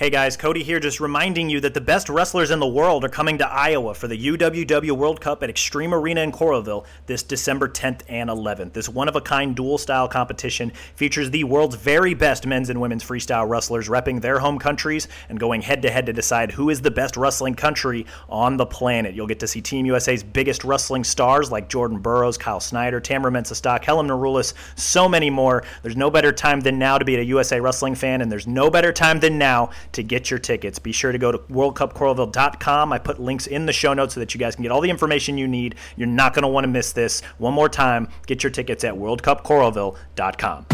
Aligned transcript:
Hey 0.00 0.08
guys, 0.08 0.34
Cody 0.34 0.62
here, 0.62 0.80
just 0.80 0.98
reminding 0.98 1.50
you 1.50 1.60
that 1.60 1.74
the 1.74 1.80
best 1.82 2.08
wrestlers 2.08 2.50
in 2.50 2.58
the 2.58 2.66
world 2.66 3.04
are 3.04 3.10
coming 3.10 3.36
to 3.36 3.46
Iowa 3.46 3.92
for 3.92 4.08
the 4.08 4.16
UWW 4.16 4.92
World 4.92 5.20
Cup 5.20 5.42
at 5.42 5.50
Xtream 5.50 5.92
Arena 5.92 6.22
in 6.22 6.32
Coralville 6.32 6.86
this 7.04 7.22
December 7.22 7.68
10th 7.68 8.00
and 8.08 8.30
11th. 8.30 8.72
This 8.72 8.88
one 8.88 9.08
of 9.08 9.16
a 9.16 9.20
kind 9.20 9.54
dual 9.54 9.76
style 9.76 10.08
competition 10.08 10.72
features 10.96 11.30
the 11.30 11.44
world's 11.44 11.76
very 11.76 12.14
best 12.14 12.46
men's 12.46 12.70
and 12.70 12.80
women's 12.80 13.04
freestyle 13.04 13.46
wrestlers 13.46 13.90
repping 13.90 14.22
their 14.22 14.38
home 14.38 14.58
countries 14.58 15.06
and 15.28 15.38
going 15.38 15.60
head 15.60 15.82
to 15.82 15.90
head 15.90 16.06
to 16.06 16.14
decide 16.14 16.52
who 16.52 16.70
is 16.70 16.80
the 16.80 16.90
best 16.90 17.18
wrestling 17.18 17.54
country 17.54 18.06
on 18.30 18.56
the 18.56 18.64
planet. 18.64 19.14
You'll 19.14 19.26
get 19.26 19.40
to 19.40 19.46
see 19.46 19.60
Team 19.60 19.84
USA's 19.84 20.22
biggest 20.22 20.64
wrestling 20.64 21.04
stars 21.04 21.52
like 21.52 21.68
Jordan 21.68 21.98
Burroughs, 21.98 22.38
Kyle 22.38 22.58
Snyder, 22.58 23.02
Tamyra 23.02 23.32
Mensah-Stock, 23.32 23.84
Helen 23.84 24.08
Maroulis, 24.08 24.54
so 24.76 25.10
many 25.10 25.28
more. 25.28 25.62
There's 25.82 25.94
no 25.94 26.08
better 26.08 26.32
time 26.32 26.60
than 26.60 26.78
now 26.78 26.96
to 26.96 27.04
be 27.04 27.16
a 27.16 27.22
USA 27.22 27.60
Wrestling 27.60 27.96
fan, 27.96 28.22
and 28.22 28.32
there's 28.32 28.46
no 28.46 28.70
better 28.70 28.94
time 28.94 29.20
than 29.20 29.36
now 29.36 29.68
to 29.92 30.02
get 30.02 30.30
your 30.30 30.38
tickets. 30.38 30.78
Be 30.78 30.92
sure 30.92 31.12
to 31.12 31.18
go 31.18 31.32
to 31.32 31.38
worldcupcoralville.com. 31.38 32.92
I 32.92 32.98
put 32.98 33.20
links 33.20 33.46
in 33.46 33.66
the 33.66 33.72
show 33.72 33.94
notes 33.94 34.14
so 34.14 34.20
that 34.20 34.34
you 34.34 34.40
guys 34.40 34.54
can 34.54 34.62
get 34.62 34.72
all 34.72 34.80
the 34.80 34.90
information 34.90 35.38
you 35.38 35.48
need. 35.48 35.74
You're 35.96 36.08
not 36.08 36.34
going 36.34 36.42
to 36.42 36.48
want 36.48 36.64
to 36.64 36.68
miss 36.68 36.92
this. 36.92 37.20
One 37.38 37.54
more 37.54 37.68
time, 37.68 38.08
get 38.26 38.42
your 38.42 38.50
tickets 38.50 38.84
at 38.84 38.94
worldcupcoralville.com. 38.94 40.66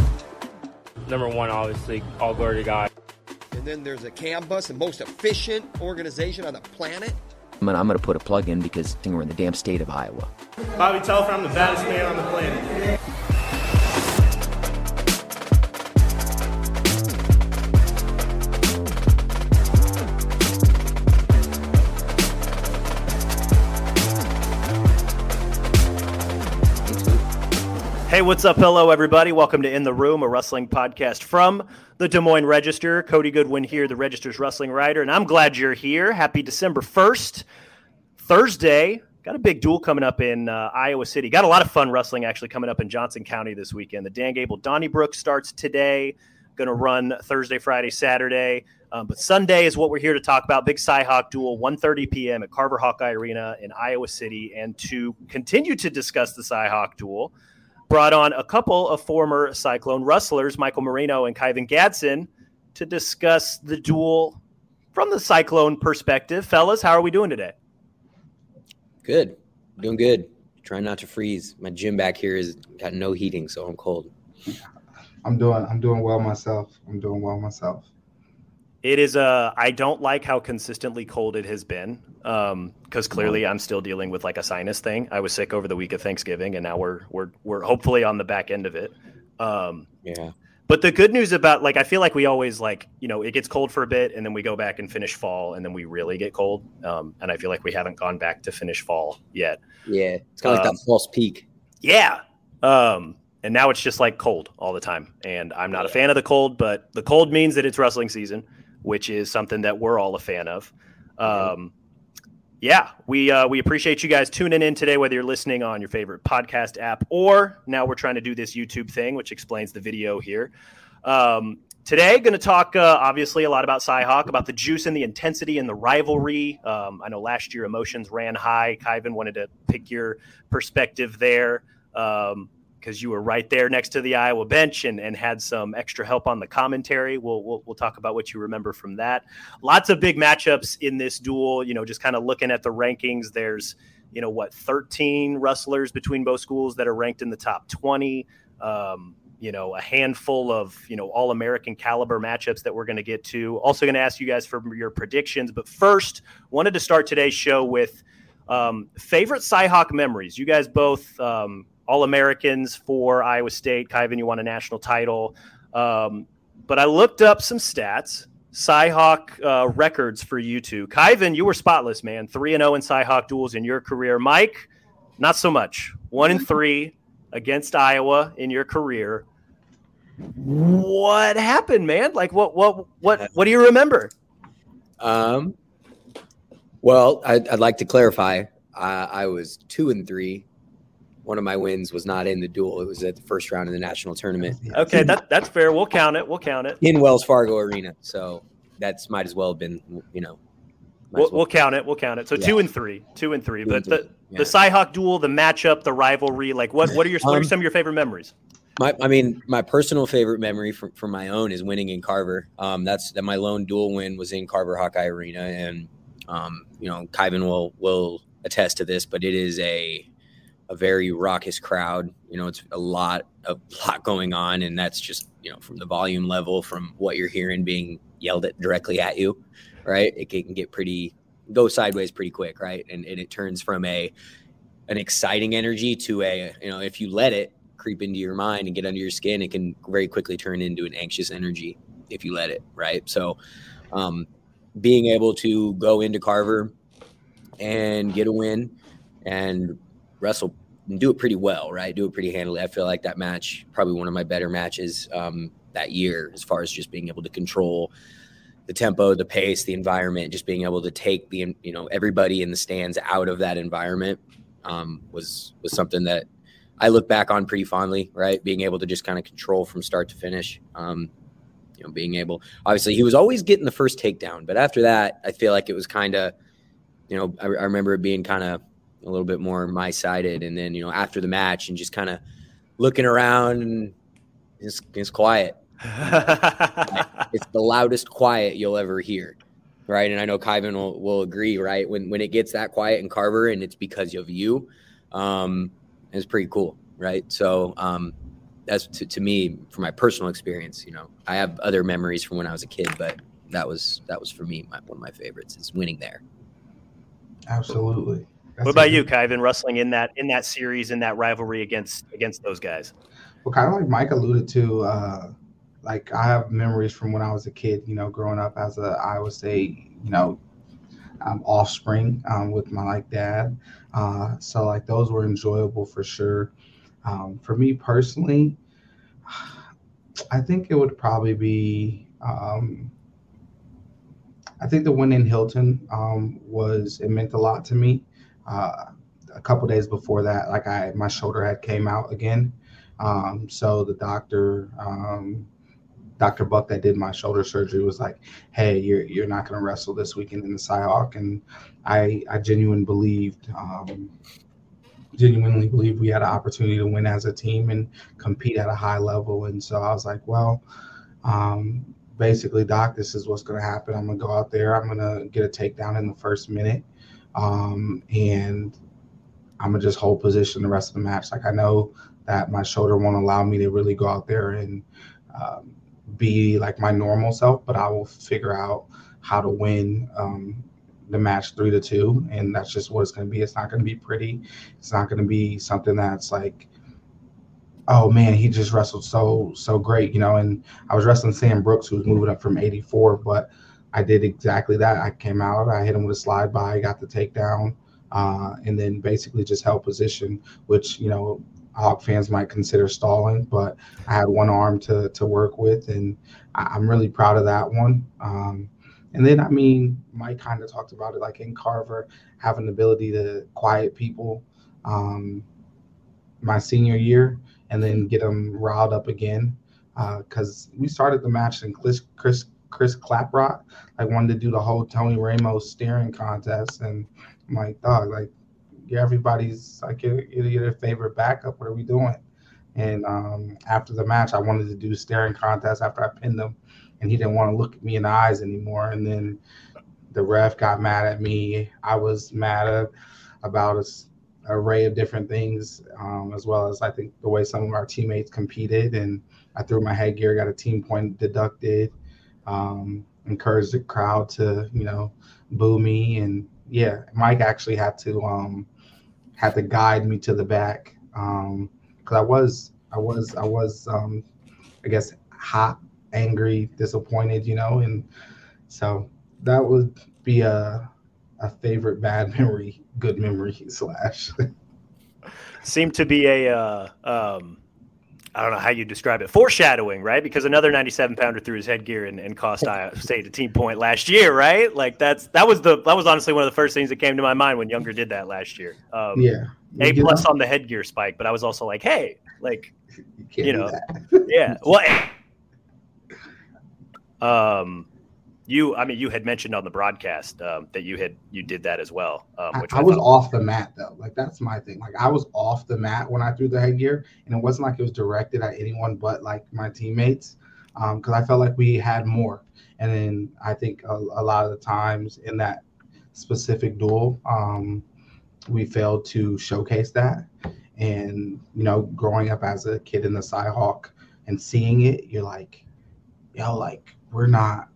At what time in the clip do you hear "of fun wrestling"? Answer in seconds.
41.60-42.24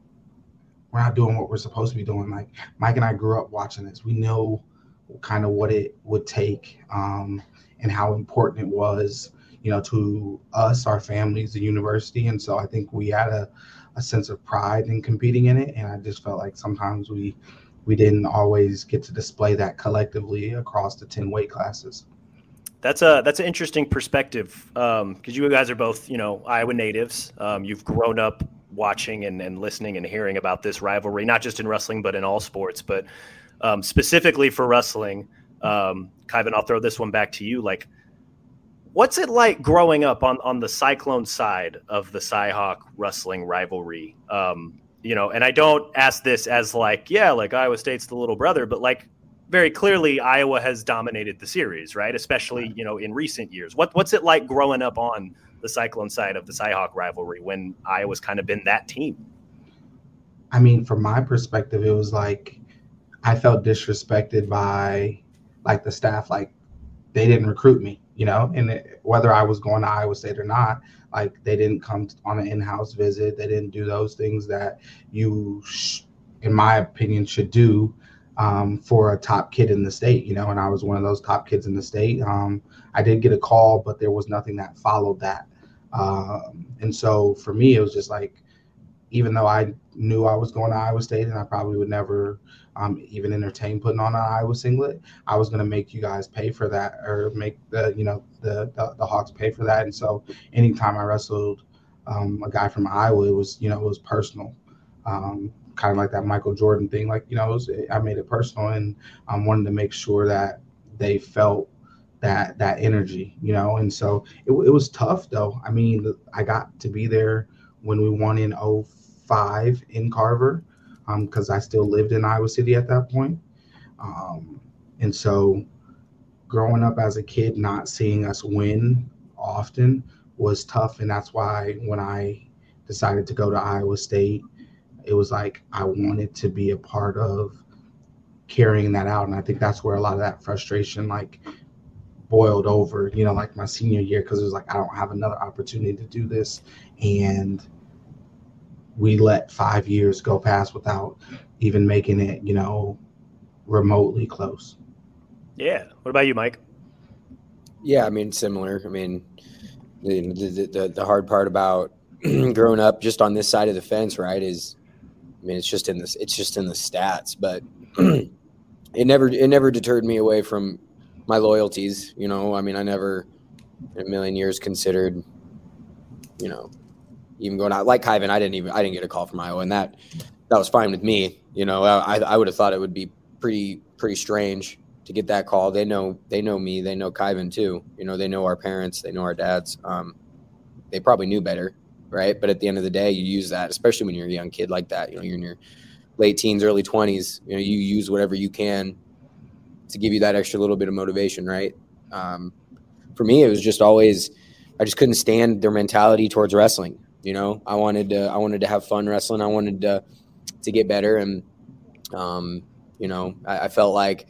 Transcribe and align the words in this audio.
we're 0.93 1.01
not 1.01 1.15
doing 1.15 1.37
what 1.37 1.49
we're 1.49 1.57
supposed 1.57 1.93
to 1.93 1.99
be 1.99 2.05
doing. 2.05 2.31
Like 2.31 2.49
Mike 2.79 2.97
and 2.97 3.05
I 3.05 3.13
grew 3.13 3.41
up 3.41 3.51
watching 3.51 3.85
this. 3.85 4.05
We 4.05 4.13
know 4.13 4.63
kind 5.21 5.45
of 5.45 5.51
what 5.51 5.73
it 5.73 5.97
would 6.05 6.27
take 6.27 6.79
um, 6.93 7.43
and 7.81 7.91
how 7.91 8.15
important 8.15 8.67
it 8.67 8.69
was, 8.69 9.33
you 9.63 9.71
know, 9.71 9.81
to 9.83 10.41
us, 10.53 10.87
our 10.87 11.01
families, 11.01 11.53
the 11.53 11.61
university. 11.61 12.29
And 12.29 12.41
so 12.41 12.59
I 12.59 12.67
think 12.67 12.93
we 12.93 13.09
had 13.09 13.29
a, 13.29 13.49
a 13.97 14.03
sense 14.03 14.29
of 14.29 14.45
pride 14.45 14.87
in 14.87 15.03
competing 15.03 15.47
in 15.47 15.57
it. 15.57 15.75
And 15.77 15.87
I 15.87 15.97
just 15.97 16.23
felt 16.23 16.39
like 16.39 16.57
sometimes 16.57 17.11
we 17.11 17.35
we 17.87 17.97
didn't 17.97 18.27
always 18.27 18.85
get 18.85 19.03
to 19.05 19.13
display 19.13 19.55
that 19.55 19.79
collectively 19.79 20.53
across 20.53 20.97
the 20.97 21.07
10 21.07 21.31
weight 21.31 21.51
classes. 21.51 22.05
That's 22.83 23.03
a 23.03 23.21
that's 23.25 23.41
an 23.41 23.47
interesting 23.47 23.87
perspective 23.87 24.71
because 24.73 25.03
um, 25.03 25.21
you 25.25 25.49
guys 25.51 25.69
are 25.69 25.75
both 25.75 26.09
you 26.09 26.17
know 26.17 26.43
Iowa 26.47 26.73
natives. 26.73 27.33
Um, 27.39 27.65
you've 27.65 27.85
grown 27.85 28.19
up 28.19 28.43
watching 28.73 29.25
and, 29.25 29.41
and 29.41 29.59
listening 29.59 29.97
and 29.97 30.07
hearing 30.07 30.37
about 30.37 30.63
this 30.63 30.83
rivalry, 30.83 31.25
not 31.25 31.43
just 31.43 31.61
in 31.61 31.69
wrestling, 31.69 32.03
but 32.03 32.15
in 32.15 32.25
all 32.25 32.41
sports, 32.41 32.83
but 32.83 33.05
um, 33.61 33.83
specifically 33.83 34.51
for 34.51 34.67
wrestling. 34.67 35.29
Um, 35.63 36.11
Kyven, 36.27 36.55
I'll 36.55 36.65
throw 36.65 36.81
this 36.81 36.99
one 36.99 37.11
back 37.11 37.33
to 37.33 37.45
you. 37.45 37.61
Like, 37.61 37.89
what's 38.93 39.19
it 39.19 39.29
like 39.29 39.61
growing 39.61 40.05
up 40.05 40.23
on, 40.23 40.39
on 40.43 40.61
the 40.61 40.69
Cyclone 40.69 41.27
side 41.27 41.79
of 41.89 42.11
the 42.13 42.19
Cyhawk 42.19 42.79
wrestling 42.97 43.45
rivalry? 43.45 44.17
Um, 44.31 44.81
you 45.03 45.15
know, 45.15 45.31
and 45.31 45.45
I 45.45 45.51
don't 45.51 45.91
ask 45.97 46.23
this 46.23 46.47
as 46.47 46.75
like, 46.75 47.11
yeah, 47.11 47.31
like 47.31 47.55
Iowa 47.55 47.79
State's 47.79 48.07
the 48.07 48.17
little 48.17 48.37
brother, 48.37 48.67
but 48.67 48.81
like 48.81 49.09
very 49.51 49.71
clearly 49.71 50.21
Iowa 50.21 50.61
has 50.61 50.85
dominated 50.85 51.41
the 51.41 51.47
series, 51.47 51.97
right? 51.97 52.15
Especially, 52.15 52.73
you 52.77 52.85
know, 52.85 52.99
in 52.99 53.13
recent 53.13 53.53
years. 53.53 53.75
What 53.75 53.95
what's 53.95 54.13
it 54.13 54.23
like 54.23 54.47
growing 54.47 54.81
up 54.81 54.97
on 54.97 55.35
the 55.61 55.69
Cyclone 55.69 56.09
side 56.09 56.37
of 56.37 56.47
the 56.47 56.53
Cyhawk 56.53 56.95
rivalry 56.95 57.41
when 57.41 57.75
Iowa's 57.85 58.21
kind 58.21 58.39
of 58.39 58.47
been 58.47 58.63
that 58.65 58.89
team? 58.89 59.27
I 60.53 60.61
mean, 60.61 60.85
from 60.85 61.03
my 61.03 61.21
perspective, 61.21 61.85
it 61.85 61.91
was 61.91 62.13
like 62.13 62.59
I 63.25 63.35
felt 63.35 63.65
disrespected 63.65 64.49
by 64.49 65.21
like 65.65 65.83
the 65.83 65.93
staff, 65.93 66.31
like 66.31 66.53
they 67.13 67.27
didn't 67.27 67.49
recruit 67.49 67.83
me, 67.83 68.01
you 68.15 68.27
know, 68.27 68.53
and 68.55 68.71
it, 68.71 69.01
whether 69.03 69.33
I 69.33 69.43
was 69.43 69.59
going 69.59 69.83
to 69.83 69.89
Iowa 69.89 70.15
State 70.15 70.39
or 70.39 70.45
not, 70.45 70.81
like 71.13 71.35
they 71.43 71.57
didn't 71.57 71.81
come 71.81 72.09
on 72.25 72.39
an 72.39 72.47
in-house 72.47 72.93
visit. 72.93 73.37
They 73.37 73.49
didn't 73.49 73.71
do 73.71 73.85
those 73.85 74.15
things 74.15 74.47
that 74.47 74.81
you, 75.11 75.61
sh- 75.67 76.03
in 76.43 76.55
my 76.55 76.77
opinion, 76.77 77.27
should 77.27 77.51
do 77.51 77.95
um, 78.37 78.79
for 78.79 79.13
a 79.13 79.19
top 79.19 79.53
kid 79.53 79.71
in 79.71 79.83
the 79.83 79.91
state. 79.91 80.25
You 80.25 80.35
know, 80.35 80.51
and 80.51 80.61
I 80.61 80.69
was 80.69 80.85
one 80.85 80.97
of 80.97 81.03
those 81.03 81.21
top 81.21 81.49
kids 81.49 81.67
in 81.67 81.75
the 81.75 81.83
state. 81.83 82.23
Um, 82.23 82.63
I 82.95 83.03
did 83.03 83.23
get 83.23 83.33
a 83.33 83.39
call, 83.39 83.83
but 83.85 83.99
there 83.99 84.11
was 84.11 84.29
nothing 84.29 84.57
that 84.57 84.79
followed 84.79 85.21
that. 85.21 85.47
Um, 85.93 86.67
and 86.81 86.95
so 86.95 87.35
for 87.35 87.53
me, 87.53 87.75
it 87.75 87.81
was 87.81 87.93
just 87.93 88.11
like, 88.11 88.35
even 89.11 89.35
though 89.35 89.47
I 89.47 89.75
knew 89.95 90.25
I 90.25 90.37
was 90.37 90.53
going 90.53 90.71
to 90.71 90.77
Iowa 90.77 91.03
State 91.03 91.27
and 91.27 91.39
I 91.39 91.43
probably 91.43 91.77
would 91.77 91.89
never 91.89 92.41
um, 92.77 93.03
even 93.09 93.33
entertain 93.33 93.81
putting 93.81 94.01
on 94.01 94.15
an 94.15 94.21
Iowa 94.21 94.55
singlet, 94.55 95.01
I 95.27 95.37
was 95.37 95.49
going 95.49 95.59
to 95.59 95.65
make 95.65 95.93
you 95.93 96.01
guys 96.01 96.29
pay 96.29 96.51
for 96.51 96.69
that 96.69 97.01
or 97.05 97.33
make 97.35 97.59
the 97.71 97.93
you 97.97 98.05
know 98.05 98.23
the, 98.41 98.71
the, 98.77 98.95
the 98.99 99.07
Hawks 99.07 99.31
pay 99.31 99.51
for 99.51 99.65
that. 99.65 99.83
And 99.83 99.95
so 99.95 100.23
anytime 100.53 100.97
I 100.97 101.03
wrestled 101.03 101.63
um, 102.07 102.43
a 102.45 102.51
guy 102.51 102.69
from 102.69 102.87
Iowa, 102.87 103.29
it 103.29 103.35
was 103.35 103.59
you 103.61 103.69
know 103.69 103.81
it 103.81 103.85
was 103.85 103.99
personal, 103.99 104.55
um, 105.07 105.53
kind 105.81 105.93
of 105.93 105.97
like 105.97 106.11
that 106.13 106.27
Michael 106.27 106.55
Jordan 106.55 106.89
thing. 106.89 107.09
Like 107.09 107.25
you 107.29 107.37
know, 107.37 107.49
was, 107.49 107.71
I 107.91 107.99
made 107.99 108.19
it 108.19 108.29
personal 108.29 108.69
and 108.69 108.95
I 109.27 109.35
um, 109.35 109.47
wanted 109.47 109.65
to 109.65 109.71
make 109.71 109.93
sure 109.93 110.29
that 110.29 110.61
they 110.99 111.19
felt 111.19 111.69
that 112.21 112.59
that 112.59 112.79
energy, 112.79 113.37
you 113.43 113.53
know. 113.53 113.79
And 113.79 113.93
so 113.93 114.25
it, 114.45 114.53
it 114.53 114.71
was 114.71 114.91
tough 114.91 115.31
though. 115.31 115.61
I 115.65 115.71
mean, 115.71 116.15
I 116.35 116.43
got 116.43 116.79
to 116.81 116.89
be 116.89 117.07
there 117.07 117.49
when 117.83 118.03
we 118.03 118.11
won 118.11 118.37
in 118.37 118.55
05 118.55 119.83
in 119.91 120.11
Carver 120.11 120.63
because 121.19 121.51
um, 121.51 121.57
I 121.57 121.59
still 121.59 121.89
lived 121.89 122.13
in 122.13 122.25
Iowa 122.25 122.49
City 122.49 122.75
at 122.75 122.87
that 122.89 123.11
point. 123.11 123.39
Um, 123.99 124.61
and 125.01 125.15
so 125.15 125.65
growing 126.47 126.83
up 126.83 126.99
as 126.99 127.17
a 127.17 127.23
kid, 127.23 127.57
not 127.57 127.89
seeing 127.89 128.27
us 128.27 128.45
win 128.45 129.09
often 129.39 130.05
was 130.37 130.65
tough. 130.65 131.01
And 131.01 131.11
that's 131.11 131.33
why 131.33 131.75
when 131.81 131.99
I 131.99 132.47
decided 132.87 133.27
to 133.29 133.35
go 133.35 133.51
to 133.51 133.57
Iowa 133.57 133.97
State, 133.97 134.43
it 135.05 135.15
was 135.15 135.31
like 135.31 135.63
I 135.73 135.85
wanted 135.85 136.35
to 136.37 136.49
be 136.49 136.71
a 136.71 136.77
part 136.77 137.17
of 137.17 137.63
carrying 138.49 138.93
that 138.93 139.07
out. 139.07 139.29
And 139.29 139.35
I 139.35 139.41
think 139.41 139.59
that's 139.59 139.83
where 139.83 139.97
a 139.97 140.01
lot 140.01 140.15
of 140.15 140.19
that 140.19 140.43
frustration 140.43 141.09
like 141.09 141.41
boiled 142.29 142.67
over, 142.67 143.11
you 143.15 143.25
know, 143.25 143.33
like 143.33 143.57
my 143.57 143.65
senior 143.65 144.01
year, 144.01 144.23
because 144.23 144.41
it 144.41 144.45
was 144.45 144.53
like 144.53 144.73
I 144.73 144.77
don't 144.77 144.95
have 144.95 145.13
another 145.13 145.37
opportunity 145.37 145.95
to 145.95 146.05
do 146.05 146.27
this. 146.27 146.63
And 147.03 147.67
we 148.97 149.17
let 149.19 149.51
five 149.51 149.89
years 149.89 150.21
go 150.21 150.39
past 150.39 150.75
without 150.75 151.17
even 151.61 151.87
making 151.87 152.21
it, 152.21 152.43
you 152.43 152.55
know, 152.55 152.99
remotely 153.67 154.27
close. 154.27 154.77
Yeah. 155.57 155.85
What 156.03 156.11
about 156.11 156.27
you, 156.27 156.35
Mike? 156.35 156.59
Yeah, 157.83 158.05
I 158.05 158.11
mean, 158.11 158.33
similar. 158.33 158.83
I 158.85 158.89
mean, 158.89 159.25
the 160.03 160.21
the, 160.33 160.67
the, 160.67 160.89
the 160.89 161.05
hard 161.05 161.27
part 161.27 161.47
about 161.47 161.93
growing 162.23 162.81
up 162.81 163.01
just 163.01 163.23
on 163.23 163.35
this 163.35 163.49
side 163.49 163.69
of 163.69 163.75
the 163.75 163.83
fence, 163.83 164.19
right, 164.19 164.43
is, 164.43 164.77
I 165.43 165.47
mean, 165.47 165.57
it's 165.57 165.69
just 165.69 165.89
in 165.89 165.99
this, 165.99 166.17
it's 166.17 166.37
just 166.37 166.57
in 166.57 166.67
the 166.67 166.75
stats, 166.75 167.37
but 167.39 167.63
it 167.99 169.07
never, 169.07 169.29
it 169.29 169.49
never 169.49 169.71
deterred 169.71 170.05
me 170.05 170.17
away 170.17 170.43
from 170.43 170.79
my 171.27 171.39
loyalties. 171.39 172.15
You 172.17 172.29
know, 172.29 172.55
I 172.55 172.61
mean, 172.61 172.77
I 172.77 172.83
never 172.83 173.27
in 173.97 174.07
a 174.07 174.09
million 174.09 174.37
years 174.37 174.59
considered, 174.59 175.23
you 176.41 176.49
know, 176.49 176.71
even 177.39 177.59
going 177.59 177.73
out 177.73 177.87
like 177.87 178.03
Kyven, 178.03 178.29
I 178.29 178.39
didn't 178.39 178.55
even 178.55 178.73
I 178.73 178.83
didn't 178.83 178.95
get 178.95 179.05
a 179.05 179.09
call 179.09 179.27
from 179.27 179.41
Iowa, 179.41 179.61
and 179.61 179.73
that 179.73 179.97
that 180.49 180.59
was 180.59 180.69
fine 180.69 180.91
with 180.91 181.03
me. 181.03 181.41
You 181.55 181.65
know, 181.65 181.83
I 181.83 182.19
I 182.19 182.37
would 182.37 182.47
have 182.47 182.57
thought 182.57 182.73
it 182.73 182.81
would 182.81 182.95
be 182.95 183.11
pretty 183.41 183.81
pretty 183.97 184.17
strange 184.17 184.79
to 185.07 185.13
get 185.13 185.27
that 185.29 185.47
call. 185.47 185.71
They 185.71 185.85
know 185.85 186.19
they 186.29 186.43
know 186.43 186.59
me, 186.59 186.83
they 186.83 186.95
know 186.95 187.11
Kyven 187.11 187.53
too. 187.53 187.83
You 187.97 188.05
know, 188.05 188.17
they 188.17 188.29
know 188.29 188.45
our 188.45 188.57
parents, 188.57 189.03
they 189.03 189.11
know 189.11 189.23
our 189.23 189.35
dads. 189.35 189.79
Um, 189.85 190.15
they 190.91 191.01
probably 191.01 191.27
knew 191.27 191.41
better, 191.41 191.75
right? 192.11 192.39
But 192.41 192.51
at 192.51 192.61
the 192.61 192.69
end 192.69 192.79
of 192.79 192.85
the 192.85 192.91
day, 192.91 193.11
you 193.11 193.25
use 193.25 193.51
that, 193.51 193.71
especially 193.71 194.07
when 194.07 194.15
you're 194.15 194.27
a 194.27 194.31
young 194.31 194.51
kid 194.51 194.71
like 194.71 194.89
that. 194.89 195.11
You 195.11 195.17
know, 195.17 195.23
you're 195.23 195.37
in 195.37 195.43
your 195.43 195.57
late 196.19 196.37
teens, 196.37 196.63
early 196.63 196.83
twenties. 196.83 197.41
You 197.47 197.55
know, 197.55 197.61
you 197.61 197.79
use 197.79 198.11
whatever 198.11 198.35
you 198.35 198.51
can 198.51 198.97
to 199.89 199.99
give 199.99 200.13
you 200.13 200.21
that 200.21 200.35
extra 200.35 200.61
little 200.61 200.77
bit 200.77 200.89
of 200.89 200.95
motivation, 200.95 201.47
right? 201.47 201.75
Um, 202.13 202.53
for 203.17 203.25
me, 203.25 203.43
it 203.43 203.49
was 203.49 203.61
just 203.61 203.81
always 203.81 204.31
I 204.81 204.85
just 204.85 204.97
couldn't 204.97 205.15
stand 205.15 205.61
their 205.61 205.71
mentality 205.71 206.29
towards 206.29 206.55
wrestling. 206.55 206.99
You 207.23 207.35
know, 207.35 207.63
I 207.67 207.75
wanted 207.75 208.11
to 208.11 208.27
I 208.29 208.39
wanted 208.39 208.63
to 208.63 208.67
have 208.67 208.87
fun 208.87 209.09
wrestling. 209.09 209.43
I 209.43 209.47
wanted 209.47 209.83
to 209.83 210.03
to 210.63 210.73
get 210.73 210.89
better, 210.89 211.19
and 211.19 211.43
um, 212.15 212.63
you 212.99 213.09
know, 213.09 213.35
I, 213.45 213.61
I 213.61 213.69
felt 213.69 213.95
like 213.95 214.27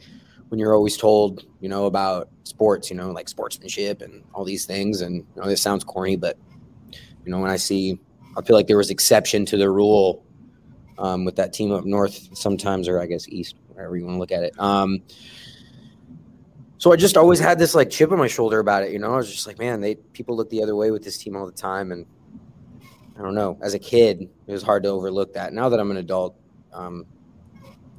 when 0.49 0.59
you're 0.59 0.75
always 0.75 0.97
told, 0.97 1.45
you 1.61 1.69
know, 1.69 1.85
about 1.85 2.29
sports, 2.43 2.89
you 2.89 2.97
know, 2.97 3.11
like 3.11 3.29
sportsmanship 3.29 4.01
and 4.01 4.23
all 4.33 4.43
these 4.43 4.65
things, 4.65 4.99
and 4.99 5.25
you 5.35 5.41
know, 5.41 5.47
this 5.47 5.61
sounds 5.61 5.85
corny, 5.85 6.17
but 6.17 6.37
you 7.25 7.31
know, 7.31 7.39
when 7.39 7.51
I 7.51 7.57
see, 7.57 7.99
I 8.37 8.41
feel 8.41 8.55
like 8.55 8.67
there 8.67 8.77
was 8.77 8.89
exception 8.89 9.45
to 9.47 9.57
the 9.57 9.69
rule 9.69 10.23
um, 10.97 11.25
with 11.25 11.35
that 11.35 11.53
team 11.53 11.71
up 11.71 11.85
north 11.85 12.29
sometimes, 12.37 12.87
or 12.87 12.99
I 12.99 13.05
guess 13.05 13.27
east, 13.29 13.55
wherever 13.69 13.95
you 13.95 14.05
want 14.05 14.15
to 14.15 14.19
look 14.19 14.31
at 14.31 14.43
it. 14.43 14.59
Um, 14.59 15.01
so 16.77 16.91
I 16.91 16.95
just 16.95 17.15
always 17.15 17.39
had 17.39 17.59
this 17.59 17.75
like 17.75 17.89
chip 17.89 18.11
on 18.11 18.17
my 18.17 18.27
shoulder 18.27 18.59
about 18.59 18.83
it. 18.83 18.91
You 18.91 18.99
know, 18.99 19.13
I 19.13 19.17
was 19.17 19.31
just 19.31 19.45
like, 19.45 19.59
man, 19.59 19.81
they 19.81 19.95
people 19.95 20.35
look 20.35 20.49
the 20.49 20.63
other 20.63 20.75
way 20.75 20.91
with 20.91 21.03
this 21.03 21.17
team 21.17 21.35
all 21.35 21.45
the 21.45 21.51
time, 21.51 21.91
and 21.91 22.05
I 23.17 23.21
don't 23.21 23.35
know. 23.35 23.57
As 23.61 23.73
a 23.73 23.79
kid, 23.79 24.27
it 24.47 24.51
was 24.51 24.63
hard 24.63 24.83
to 24.83 24.89
overlook 24.89 25.33
that. 25.33 25.53
Now 25.53 25.69
that 25.69 25.79
I'm 25.79 25.91
an 25.91 25.97
adult, 25.97 26.35
um, 26.73 27.05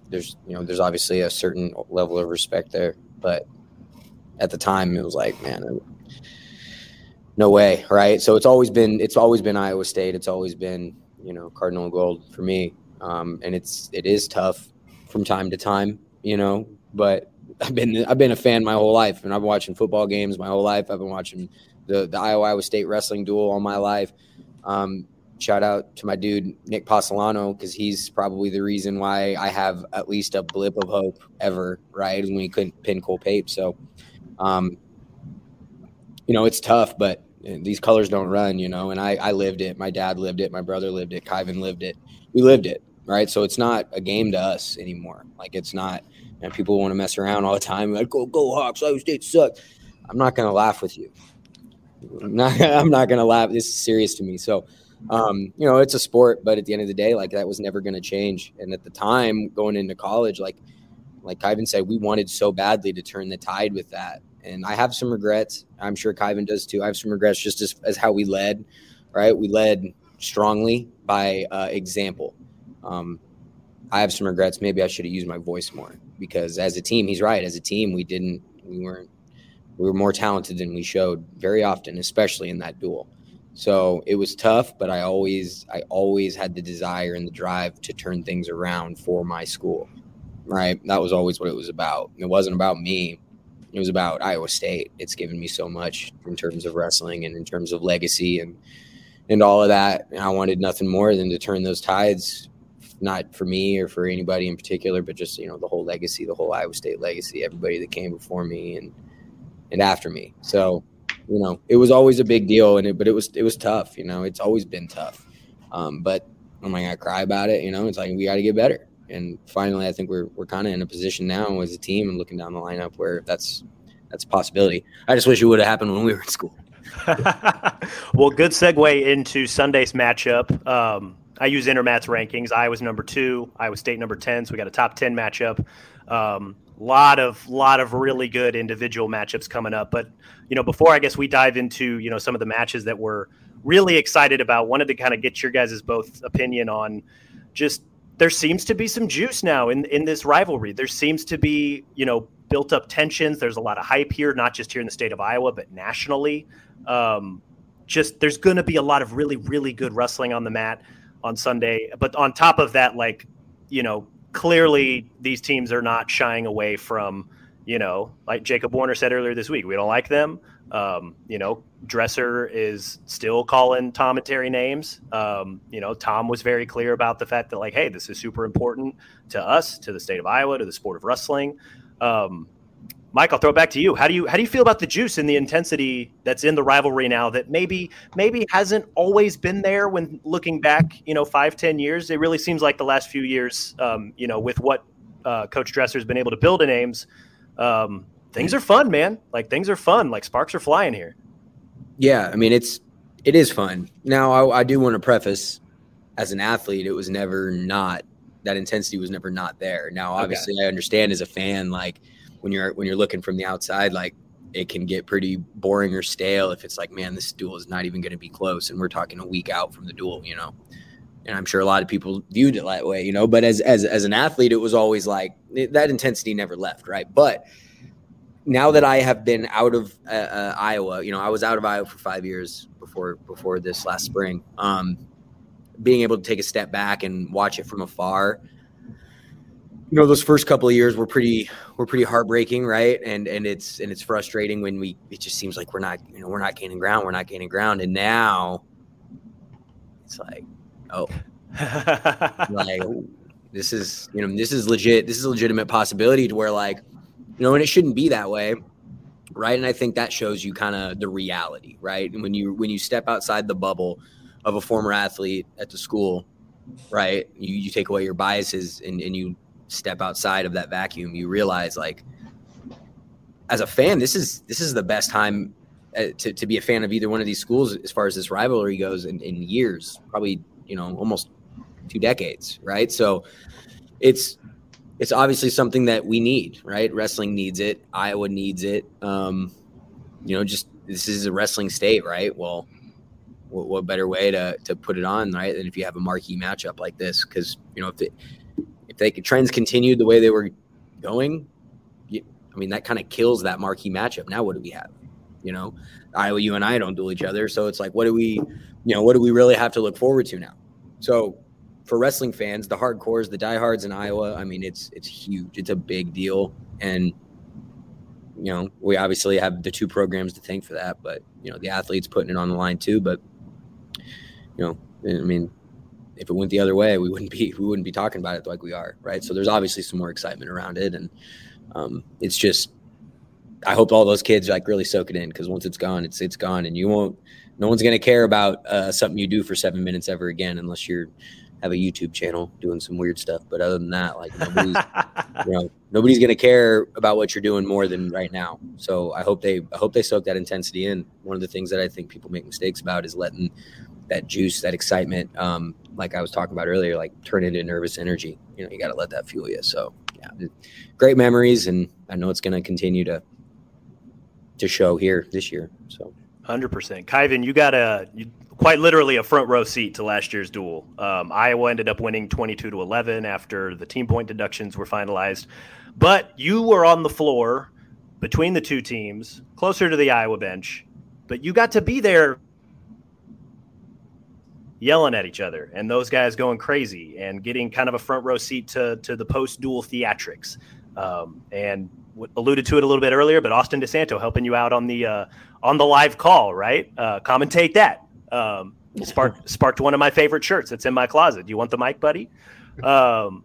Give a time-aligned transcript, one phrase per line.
[0.09, 3.47] there's you know there's obviously a certain level of respect there, but
[4.41, 5.81] at the time it was like, man,
[7.37, 8.21] no way, right?
[8.21, 10.15] So it's always been it's always been Iowa State.
[10.15, 14.69] It's always been you know Cardinal Gold for me, um, and it's it is tough
[15.09, 16.67] from time to time, you know.
[16.95, 20.07] But I've been I've been a fan my whole life, and I've been watching football
[20.07, 20.91] games my whole life.
[20.91, 21.49] I've been watching
[21.87, 24.13] the the Iowa Iowa State wrestling duel all my life.
[24.65, 25.07] Um,
[25.39, 29.85] shout out to my dude Nick Possolano because he's probably the reason why I have
[29.93, 31.81] at least a blip of hope ever.
[31.93, 33.77] Right when we couldn't pin Cole Pape, so
[34.39, 34.77] um,
[36.27, 38.91] you know it's tough, but these colors don't run, you know.
[38.91, 39.79] And I I lived it.
[39.79, 40.53] My dad lived it.
[40.53, 41.25] My brother lived it.
[41.25, 41.97] Kyven lived it.
[42.33, 43.29] We lived it, right?
[43.29, 45.25] So it's not a game to us anymore.
[45.39, 46.05] Like it's not.
[46.41, 47.93] And people want to mess around all the time.
[47.93, 48.83] Like go go Hawks.
[48.83, 49.53] Iowa State suck.
[50.09, 51.11] I'm not gonna laugh with you.
[52.21, 53.51] I'm not, I'm not gonna laugh.
[53.51, 54.39] This is serious to me.
[54.39, 54.67] So
[55.11, 57.47] um, you know, it's a sport, but at the end of the day, like that
[57.47, 58.53] was never to change.
[58.59, 60.57] And at the time, going into college, like
[61.23, 64.23] like Kyven said, we wanted so badly to turn the tide with that.
[64.45, 65.67] And I have some regrets.
[65.81, 66.83] I'm sure Kyven does too.
[66.83, 68.65] I have some regrets just as, as how we led,
[69.13, 69.37] right?
[69.37, 72.35] We led strongly by uh, example.
[72.83, 73.21] Um,
[73.91, 74.61] I have some regrets.
[74.61, 77.45] Maybe I should have used my voice more because as a team, he's right.
[77.45, 79.11] As a team, we didn't, we weren't,
[79.79, 83.09] we were more talented than we showed very often, especially in that duel.
[83.55, 87.81] So it was tough, but I always I always had the desire and the drive
[87.83, 89.89] to turn things around for my school.
[90.47, 90.81] Right?
[90.87, 92.11] That was always what it was about.
[92.17, 93.21] It wasn't about me.
[93.73, 94.93] It was about Iowa State.
[94.99, 98.57] It's given me so much in terms of wrestling and in terms of legacy and
[99.29, 100.09] and all of that.
[100.11, 102.49] And I wanted nothing more than to turn those tides,
[103.01, 106.25] not for me or for anybody in particular, but just you know the whole legacy,
[106.25, 108.93] the whole Iowa State legacy, everybody that came before me and
[109.71, 110.35] and after me.
[110.43, 110.85] So
[111.29, 113.57] you know, it was always a big deal, and it, but it was it was
[113.57, 113.97] tough.
[113.97, 115.27] You know, it's always been tough.
[115.71, 116.27] Um, but
[116.63, 117.63] I'm like, I cry about it.
[117.63, 118.87] You know, it's like we got to get better.
[119.13, 122.09] And finally, I think we're we're kind of in a position now as a team
[122.09, 123.63] and looking down the lineup where that's
[124.11, 124.85] that's a possibility.
[125.09, 126.55] I just wish it would have happened when we were in school.
[128.15, 130.67] well, good segue into Sunday's matchup.
[130.67, 132.53] Um, I use Intermat's rankings.
[132.53, 135.65] I was number two, Iowa State number ten, so we got a top ten matchup.
[136.09, 139.91] Um, lot of lot of really good individual matchups coming up.
[139.91, 140.11] But
[140.49, 142.99] you know, before I guess we dive into you know some of the matches that
[142.99, 143.27] we're
[143.65, 147.03] really excited about, wanted to kind of get your guys' both opinion on
[147.55, 147.83] just
[148.19, 150.73] there seems to be some juice now in in this rivalry.
[150.73, 153.39] There seems to be you know built up tensions.
[153.39, 155.73] There's a lot of hype here, not just here in the state of Iowa, but
[155.73, 156.47] nationally.
[156.87, 157.41] Um,
[157.87, 160.83] just there's going to be a lot of really really good wrestling on the mat
[161.25, 161.91] on Sunday.
[161.99, 163.27] But on top of that, like
[163.69, 167.29] you know, clearly these teams are not shying away from,
[167.65, 170.41] you know, like Jacob Warner said earlier this week, we don't like them.
[170.73, 175.03] Um, you know, Dresser is still calling Tom and Terry names.
[175.13, 178.19] Um, you know, Tom was very clear about the fact that, like, hey, this is
[178.19, 178.97] super important
[179.29, 181.59] to us, to the state of Iowa, to the sport of wrestling.
[182.01, 182.49] Um,
[183.15, 183.95] Mike, I'll throw it back to you.
[183.95, 186.55] How do you how do you feel about the juice and the intensity that's in
[186.55, 191.27] the rivalry now that maybe maybe hasn't always been there when looking back, you know,
[191.27, 192.11] five ten years?
[192.11, 194.85] It really seems like the last few years, um, you know, with what
[195.27, 197.07] uh, Coach Dresser's been able to build in Ames,
[197.59, 199.19] um, things are fun, man.
[199.33, 200.11] Like things are fun.
[200.11, 201.17] Like sparks are flying here.
[201.99, 202.81] Yeah, I mean it's
[203.25, 203.89] it is fun.
[204.05, 205.61] Now I, I do want to preface,
[206.19, 208.03] as an athlete, it was never not
[208.45, 209.91] that intensity was never not there.
[209.93, 210.65] Now obviously okay.
[210.65, 212.01] I understand as a fan like
[212.41, 214.15] when you're when you're looking from the outside, like
[214.53, 217.85] it can get pretty boring or stale if it's like, man, this duel is not
[217.85, 220.37] even going to be close, and we're talking a week out from the duel, you
[220.37, 220.55] know.
[221.25, 223.27] And I'm sure a lot of people viewed it that way, you know.
[223.27, 225.37] But as as as an athlete, it was always like
[225.71, 227.07] that intensity never left, right?
[227.13, 227.47] But
[228.45, 231.59] now that I have been out of uh, uh, Iowa, you know, I was out
[231.59, 234.43] of Iowa for five years before before this last spring.
[234.59, 234.99] Um,
[235.83, 238.41] being able to take a step back and watch it from afar
[239.93, 243.47] you know those first couple of years were pretty were pretty heartbreaking right and and
[243.47, 246.39] it's and it's frustrating when we it just seems like we're not you know we're
[246.39, 248.65] not gaining ground we're not gaining ground and now
[250.07, 250.45] it's like
[250.91, 251.07] oh
[252.49, 252.81] like
[253.53, 256.81] this is you know this is legit this is a legitimate possibility to where like
[257.43, 258.55] you know and it shouldn't be that way
[259.33, 262.55] right and i think that shows you kind of the reality right and when you
[262.55, 263.99] when you step outside the bubble
[264.45, 266.25] of a former athlete at the school
[266.91, 269.35] right you, you take away your biases and, and you
[269.73, 272.05] step outside of that vacuum, you realize like
[273.49, 275.55] as a fan, this is this is the best time
[275.97, 278.15] uh, to, to be a fan of either one of these schools as far as
[278.15, 281.31] this rivalry goes in, in years, probably you know almost
[281.89, 282.93] two decades, right?
[282.93, 283.25] So
[284.01, 284.39] it's
[285.03, 286.95] it's obviously something that we need, right?
[286.95, 287.85] Wrestling needs it.
[287.93, 288.85] Iowa needs it.
[289.03, 289.51] Um,
[290.25, 292.35] you know, just this is a wrestling state, right?
[292.37, 292.69] Well,
[293.49, 295.57] what, what, better way to to put it on, right?
[295.57, 297.25] Than if you have a marquee matchup like this?
[297.25, 298.13] Because you know, if it,
[298.87, 300.51] if they trends continued the way they were
[301.01, 301.49] going,
[302.09, 304.29] you, I mean that kind of kills that marquee matchup.
[304.29, 304.93] Now what do we have?
[305.43, 305.75] You know,
[306.15, 308.41] Iowa, you and I don't duel each other, so it's like, what do we,
[308.85, 310.55] you know, what do we really have to look forward to now?
[311.01, 311.42] So
[311.93, 315.59] for wrestling fans, the hardcores, the diehards in Iowa, I mean, it's it's huge.
[315.59, 317.13] It's a big deal, and
[318.35, 321.03] you know, we obviously have the two programs to thank for that.
[321.03, 322.99] But you know, the athletes putting it on the line too.
[322.99, 323.21] But
[323.99, 325.51] you know, I mean,
[326.17, 328.47] if it went the other way, we wouldn't be we wouldn't be talking about it
[328.47, 329.23] like we are, right?
[329.23, 331.11] So there's obviously some more excitement around it, and
[331.75, 332.73] um, it's just
[333.67, 336.23] I hope all those kids like really soak it in because once it's gone, it's
[336.23, 337.19] it's gone, and you won't.
[337.59, 340.89] No one's gonna care about uh, something you do for seven minutes ever again unless
[340.89, 341.09] you're
[341.63, 343.43] have a YouTube channel doing some weird stuff.
[343.49, 344.77] But other than that, like nobody's,
[345.47, 348.59] you know, nobody's gonna care about what you're doing more than right now.
[348.77, 351.05] So I hope they I hope they soak that intensity in.
[351.23, 353.51] One of the things that I think people make mistakes about is letting
[354.09, 357.99] that juice, that excitement, um, like I was talking about earlier, like turn into nervous
[357.99, 358.39] energy.
[358.57, 359.63] You know, you got to let that fuel you.
[359.63, 360.29] So, yeah,
[360.99, 363.23] great memories, and I know it's going to continue to
[364.59, 365.71] to show here this year.
[365.89, 370.03] So, hundred percent, Kyven, you got a you, quite literally a front row seat to
[370.03, 370.87] last year's duel.
[370.99, 374.87] Um, Iowa ended up winning twenty two to eleven after the team point deductions were
[374.87, 375.47] finalized,
[375.97, 377.71] but you were on the floor
[378.21, 380.87] between the two teams, closer to the Iowa bench,
[381.27, 382.39] but you got to be there
[384.79, 388.25] yelling at each other and those guys going crazy and getting kind of a front
[388.25, 390.59] row seat to to the post duel theatrics.
[390.97, 391.89] Um, and
[392.37, 395.07] alluded to it a little bit earlier, but Austin DeSanto helping you out on the
[395.07, 395.25] uh,
[395.63, 396.91] on the live call, right?
[396.97, 398.05] Uh, commentate that.
[398.31, 401.47] Um, sparked sparked one of my favorite shirts that's in my closet.
[401.47, 402.29] Do you want the mic, buddy?
[402.83, 403.45] Um,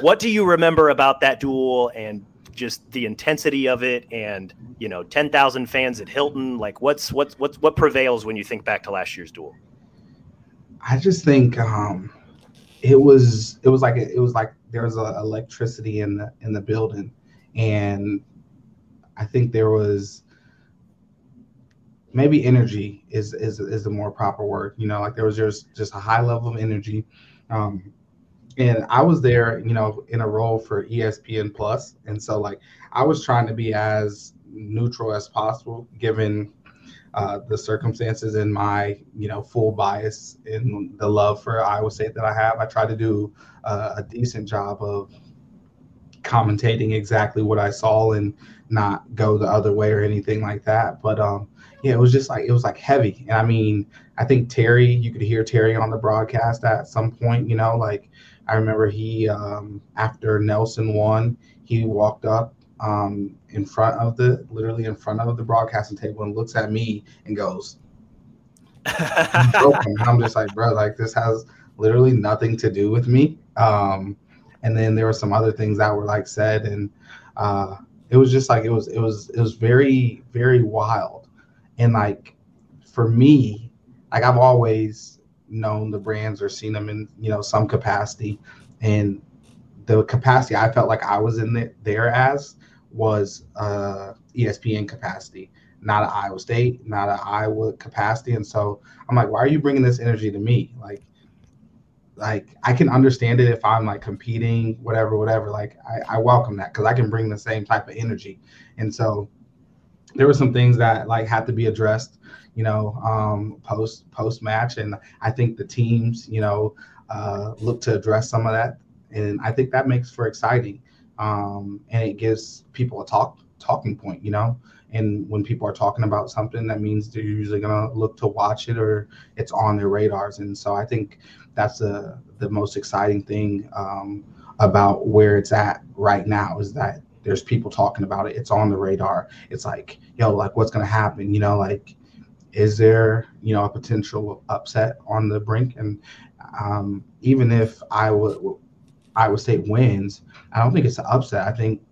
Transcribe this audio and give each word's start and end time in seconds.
what 0.00 0.18
do 0.18 0.28
you 0.28 0.44
remember 0.44 0.90
about 0.90 1.20
that 1.20 1.40
duel 1.40 1.90
and 1.94 2.24
just 2.52 2.90
the 2.90 3.06
intensity 3.06 3.68
of 3.68 3.84
it 3.84 4.06
and 4.12 4.52
you 4.78 4.88
know 4.88 5.04
10,000 5.04 5.66
fans 5.66 6.00
at 6.00 6.08
Hilton 6.08 6.58
like 6.58 6.80
what's 6.80 7.12
what's 7.12 7.38
what's 7.38 7.60
what 7.62 7.76
prevails 7.76 8.24
when 8.24 8.34
you 8.34 8.42
think 8.42 8.64
back 8.64 8.82
to 8.82 8.90
last 8.90 9.16
year's 9.16 9.30
duel 9.30 9.54
I 10.88 10.98
just 10.98 11.24
think 11.24 11.56
um 11.58 12.10
it 12.82 13.00
was 13.00 13.60
it 13.62 13.68
was 13.68 13.80
like 13.80 13.96
it 13.96 14.18
was 14.18 14.34
like 14.34 14.52
there 14.70 14.82
was 14.82 14.96
a 14.96 15.14
electricity 15.18 16.00
in 16.00 16.16
the 16.16 16.32
in 16.40 16.52
the 16.52 16.60
building 16.60 17.12
and 17.54 18.20
I 19.16 19.24
think 19.24 19.52
there 19.52 19.70
was 19.70 20.24
maybe 22.12 22.44
energy 22.44 23.04
is 23.10 23.34
is 23.34 23.60
is 23.60 23.84
the 23.84 23.90
more 23.90 24.10
proper 24.10 24.44
word 24.44 24.74
you 24.76 24.86
know 24.86 25.00
like 25.00 25.14
there 25.14 25.26
was 25.26 25.36
just 25.36 25.74
just 25.74 25.94
a 25.94 25.98
high 25.98 26.22
level 26.22 26.48
of 26.48 26.56
energy 26.56 27.04
um 27.50 27.92
and 28.58 28.84
I 28.90 29.02
was 29.02 29.22
there, 29.22 29.60
you 29.60 29.72
know, 29.72 30.04
in 30.08 30.20
a 30.20 30.26
role 30.26 30.58
for 30.58 30.84
ESPN 30.86 31.54
Plus, 31.54 31.94
and 32.06 32.20
so 32.20 32.40
like 32.40 32.60
I 32.92 33.04
was 33.04 33.24
trying 33.24 33.46
to 33.46 33.54
be 33.54 33.72
as 33.72 34.34
neutral 34.50 35.14
as 35.14 35.28
possible, 35.28 35.88
given 35.98 36.52
uh, 37.14 37.40
the 37.48 37.56
circumstances 37.56 38.34
and 38.34 38.52
my, 38.52 38.98
you 39.16 39.28
know, 39.28 39.42
full 39.42 39.72
bias 39.72 40.38
in 40.44 40.92
the 40.96 41.08
love 41.08 41.42
for 41.42 41.64
Iowa 41.64 41.90
State 41.90 42.14
that 42.14 42.24
I 42.24 42.34
have. 42.34 42.58
I 42.58 42.66
try 42.66 42.84
to 42.84 42.96
do 42.96 43.32
uh, 43.64 43.94
a 43.96 44.02
decent 44.02 44.48
job 44.48 44.82
of 44.82 45.14
commentating 46.28 46.94
exactly 46.94 47.42
what 47.42 47.58
I 47.58 47.70
saw 47.70 48.12
and 48.12 48.34
not 48.70 49.14
go 49.14 49.38
the 49.38 49.46
other 49.46 49.72
way 49.72 49.90
or 49.92 50.02
anything 50.02 50.42
like 50.42 50.62
that. 50.64 51.00
But 51.00 51.18
um, 51.18 51.48
yeah, 51.82 51.94
it 51.94 51.98
was 51.98 52.12
just 52.12 52.28
like 52.28 52.44
it 52.46 52.52
was 52.52 52.64
like 52.64 52.76
heavy, 52.76 53.24
and 53.28 53.38
I 53.38 53.44
mean, 53.44 53.86
I 54.18 54.24
think 54.24 54.48
Terry, 54.48 54.86
you 54.86 55.10
could 55.10 55.22
hear 55.22 55.42
Terry 55.42 55.74
on 55.74 55.90
the 55.90 55.96
broadcast 55.96 56.64
at 56.64 56.88
some 56.88 57.10
point, 57.10 57.48
you 57.48 57.56
know, 57.56 57.76
like 57.76 58.10
I 58.46 58.54
remember 58.54 58.88
he 58.88 59.28
um, 59.28 59.80
after 59.96 60.38
Nelson 60.38 60.94
won, 60.94 61.36
he 61.64 61.84
walked 61.84 62.24
up 62.24 62.54
um, 62.80 63.36
in 63.50 63.64
front 63.64 63.96
of 63.96 64.16
the 64.16 64.46
literally 64.50 64.84
in 64.84 64.96
front 64.96 65.20
of 65.20 65.36
the 65.36 65.42
broadcasting 65.42 65.96
table 65.96 66.24
and 66.24 66.34
looks 66.34 66.56
at 66.56 66.70
me 66.70 67.04
and 67.24 67.36
goes, 67.36 67.78
I'm 68.86 70.20
just 70.20 70.36
like, 70.36 70.52
bro, 70.54 70.72
like 70.72 70.96
this 70.96 71.14
has 71.14 71.44
literally 71.76 72.12
nothing 72.12 72.56
to 72.58 72.70
do 72.70 72.90
with 72.90 73.06
me. 73.06 73.38
Um, 73.56 74.16
and 74.62 74.76
then 74.76 74.94
there 74.94 75.06
were 75.06 75.12
some 75.12 75.32
other 75.32 75.52
things 75.52 75.78
that 75.78 75.94
were 75.94 76.04
like 76.04 76.26
said, 76.26 76.64
and 76.64 76.90
uh, 77.36 77.76
it 78.10 78.16
was 78.16 78.30
just 78.30 78.48
like 78.48 78.64
it 78.64 78.70
was 78.70 78.88
it 78.88 78.98
was 78.98 79.30
it 79.30 79.40
was 79.40 79.54
very 79.54 80.22
very 80.32 80.62
wild, 80.62 81.28
and 81.78 81.92
like 81.92 82.34
for 82.84 83.08
me, 83.08 83.70
like 84.12 84.24
I've 84.24 84.38
always 84.38 85.20
known 85.48 85.90
the 85.90 85.98
brands 85.98 86.42
or 86.42 86.48
seen 86.48 86.72
them 86.72 86.88
in 86.88 87.08
you 87.18 87.30
know 87.30 87.42
some 87.42 87.68
capacity, 87.68 88.38
and 88.80 89.22
the 89.86 90.04
capacity 90.04 90.56
I 90.56 90.70
felt 90.72 90.88
like 90.88 91.02
I 91.02 91.18
was 91.18 91.38
in 91.38 91.52
the, 91.52 91.72
there 91.82 92.08
as 92.08 92.56
was 92.90 93.44
uh, 93.56 94.14
ESPN 94.34 94.88
capacity, 94.88 95.50
not 95.80 96.02
an 96.02 96.10
Iowa 96.12 96.38
State, 96.38 96.86
not 96.86 97.08
an 97.08 97.18
Iowa 97.22 97.72
capacity, 97.74 98.32
and 98.32 98.46
so 98.46 98.80
I'm 99.08 99.16
like, 99.16 99.28
why 99.28 99.40
are 99.40 99.46
you 99.46 99.60
bringing 99.60 99.82
this 99.82 100.00
energy 100.00 100.30
to 100.30 100.38
me? 100.38 100.74
Like, 100.80 101.02
like 102.18 102.48
I 102.64 102.72
can 102.72 102.88
understand 102.88 103.40
it 103.40 103.48
if 103.48 103.64
I'm 103.64 103.86
like 103.86 104.02
competing, 104.02 104.74
whatever, 104.82 105.16
whatever. 105.16 105.50
Like 105.50 105.76
I, 105.88 106.16
I 106.16 106.18
welcome 106.18 106.56
that 106.58 106.72
because 106.72 106.86
I 106.86 106.92
can 106.92 107.08
bring 107.08 107.28
the 107.28 107.38
same 107.38 107.64
type 107.64 107.88
of 107.88 107.96
energy, 107.96 108.40
and 108.76 108.94
so 108.94 109.28
there 110.14 110.26
were 110.26 110.34
some 110.34 110.52
things 110.52 110.76
that 110.78 111.08
like 111.08 111.26
had 111.26 111.46
to 111.46 111.52
be 111.52 111.66
addressed 111.66 112.18
you 112.58 112.64
know, 112.64 112.98
um, 113.04 113.60
post 113.62 114.10
post 114.10 114.42
match, 114.42 114.78
and 114.78 114.96
I 115.20 115.30
think 115.30 115.56
the 115.56 115.64
teams, 115.64 116.28
you 116.28 116.40
know, 116.40 116.74
uh, 117.08 117.54
look 117.58 117.80
to 117.82 117.94
address 117.94 118.28
some 118.28 118.46
of 118.46 118.52
that, 118.52 118.78
and 119.12 119.38
I 119.44 119.52
think 119.52 119.70
that 119.70 119.86
makes 119.86 120.10
for 120.10 120.26
exciting, 120.26 120.82
um, 121.20 121.80
and 121.90 122.02
it 122.02 122.16
gives 122.16 122.64
people 122.72 123.00
a 123.00 123.06
talk 123.06 123.38
talking 123.60 123.96
point, 123.96 124.24
you 124.24 124.32
know. 124.32 124.58
And 124.90 125.30
when 125.30 125.44
people 125.44 125.68
are 125.68 125.72
talking 125.72 126.02
about 126.02 126.30
something, 126.30 126.66
that 126.66 126.80
means 126.80 127.08
they're 127.08 127.22
usually 127.22 127.60
gonna 127.60 127.92
look 127.92 128.16
to 128.16 128.26
watch 128.26 128.68
it 128.68 128.76
or 128.76 129.08
it's 129.36 129.52
on 129.52 129.76
their 129.76 129.88
radars. 129.88 130.40
And 130.40 130.58
so 130.58 130.74
I 130.74 130.84
think 130.84 131.20
that's 131.58 131.80
the 131.80 132.16
the 132.38 132.48
most 132.48 132.76
exciting 132.76 133.20
thing 133.20 133.68
um, 133.74 134.24
about 134.60 135.08
where 135.08 135.36
it's 135.36 135.50
at 135.50 135.82
right 135.96 136.24
now 136.24 136.60
is 136.60 136.72
that 136.72 137.02
there's 137.24 137.42
people 137.42 137.68
talking 137.68 138.04
about 138.04 138.28
it. 138.28 138.36
It's 138.36 138.52
on 138.52 138.70
the 138.70 138.76
radar. 138.76 139.28
It's 139.50 139.64
like, 139.64 139.98
yo, 140.16 140.32
like 140.32 140.56
what's 140.56 140.70
gonna 140.70 140.86
happen? 140.86 141.34
You 141.34 141.40
know, 141.40 141.58
like 141.58 141.96
is 142.52 142.78
there 142.78 143.26
you 143.42 143.54
know 143.54 143.64
a 143.64 143.68
potential 143.68 144.44
upset 144.48 144.98
on 145.08 145.28
the 145.28 145.40
brink 145.40 145.74
and 145.76 146.00
um, 146.62 147.04
even 147.22 147.50
if 147.50 147.82
Iowa 147.90 148.54
Iowa 149.16 149.36
State 149.36 149.64
wins, 149.66 150.22
I 150.52 150.60
don't 150.60 150.72
think 150.72 150.86
it's 150.86 150.98
an 150.98 151.06
upset. 151.10 151.48
I 151.48 151.50
think 151.50 151.82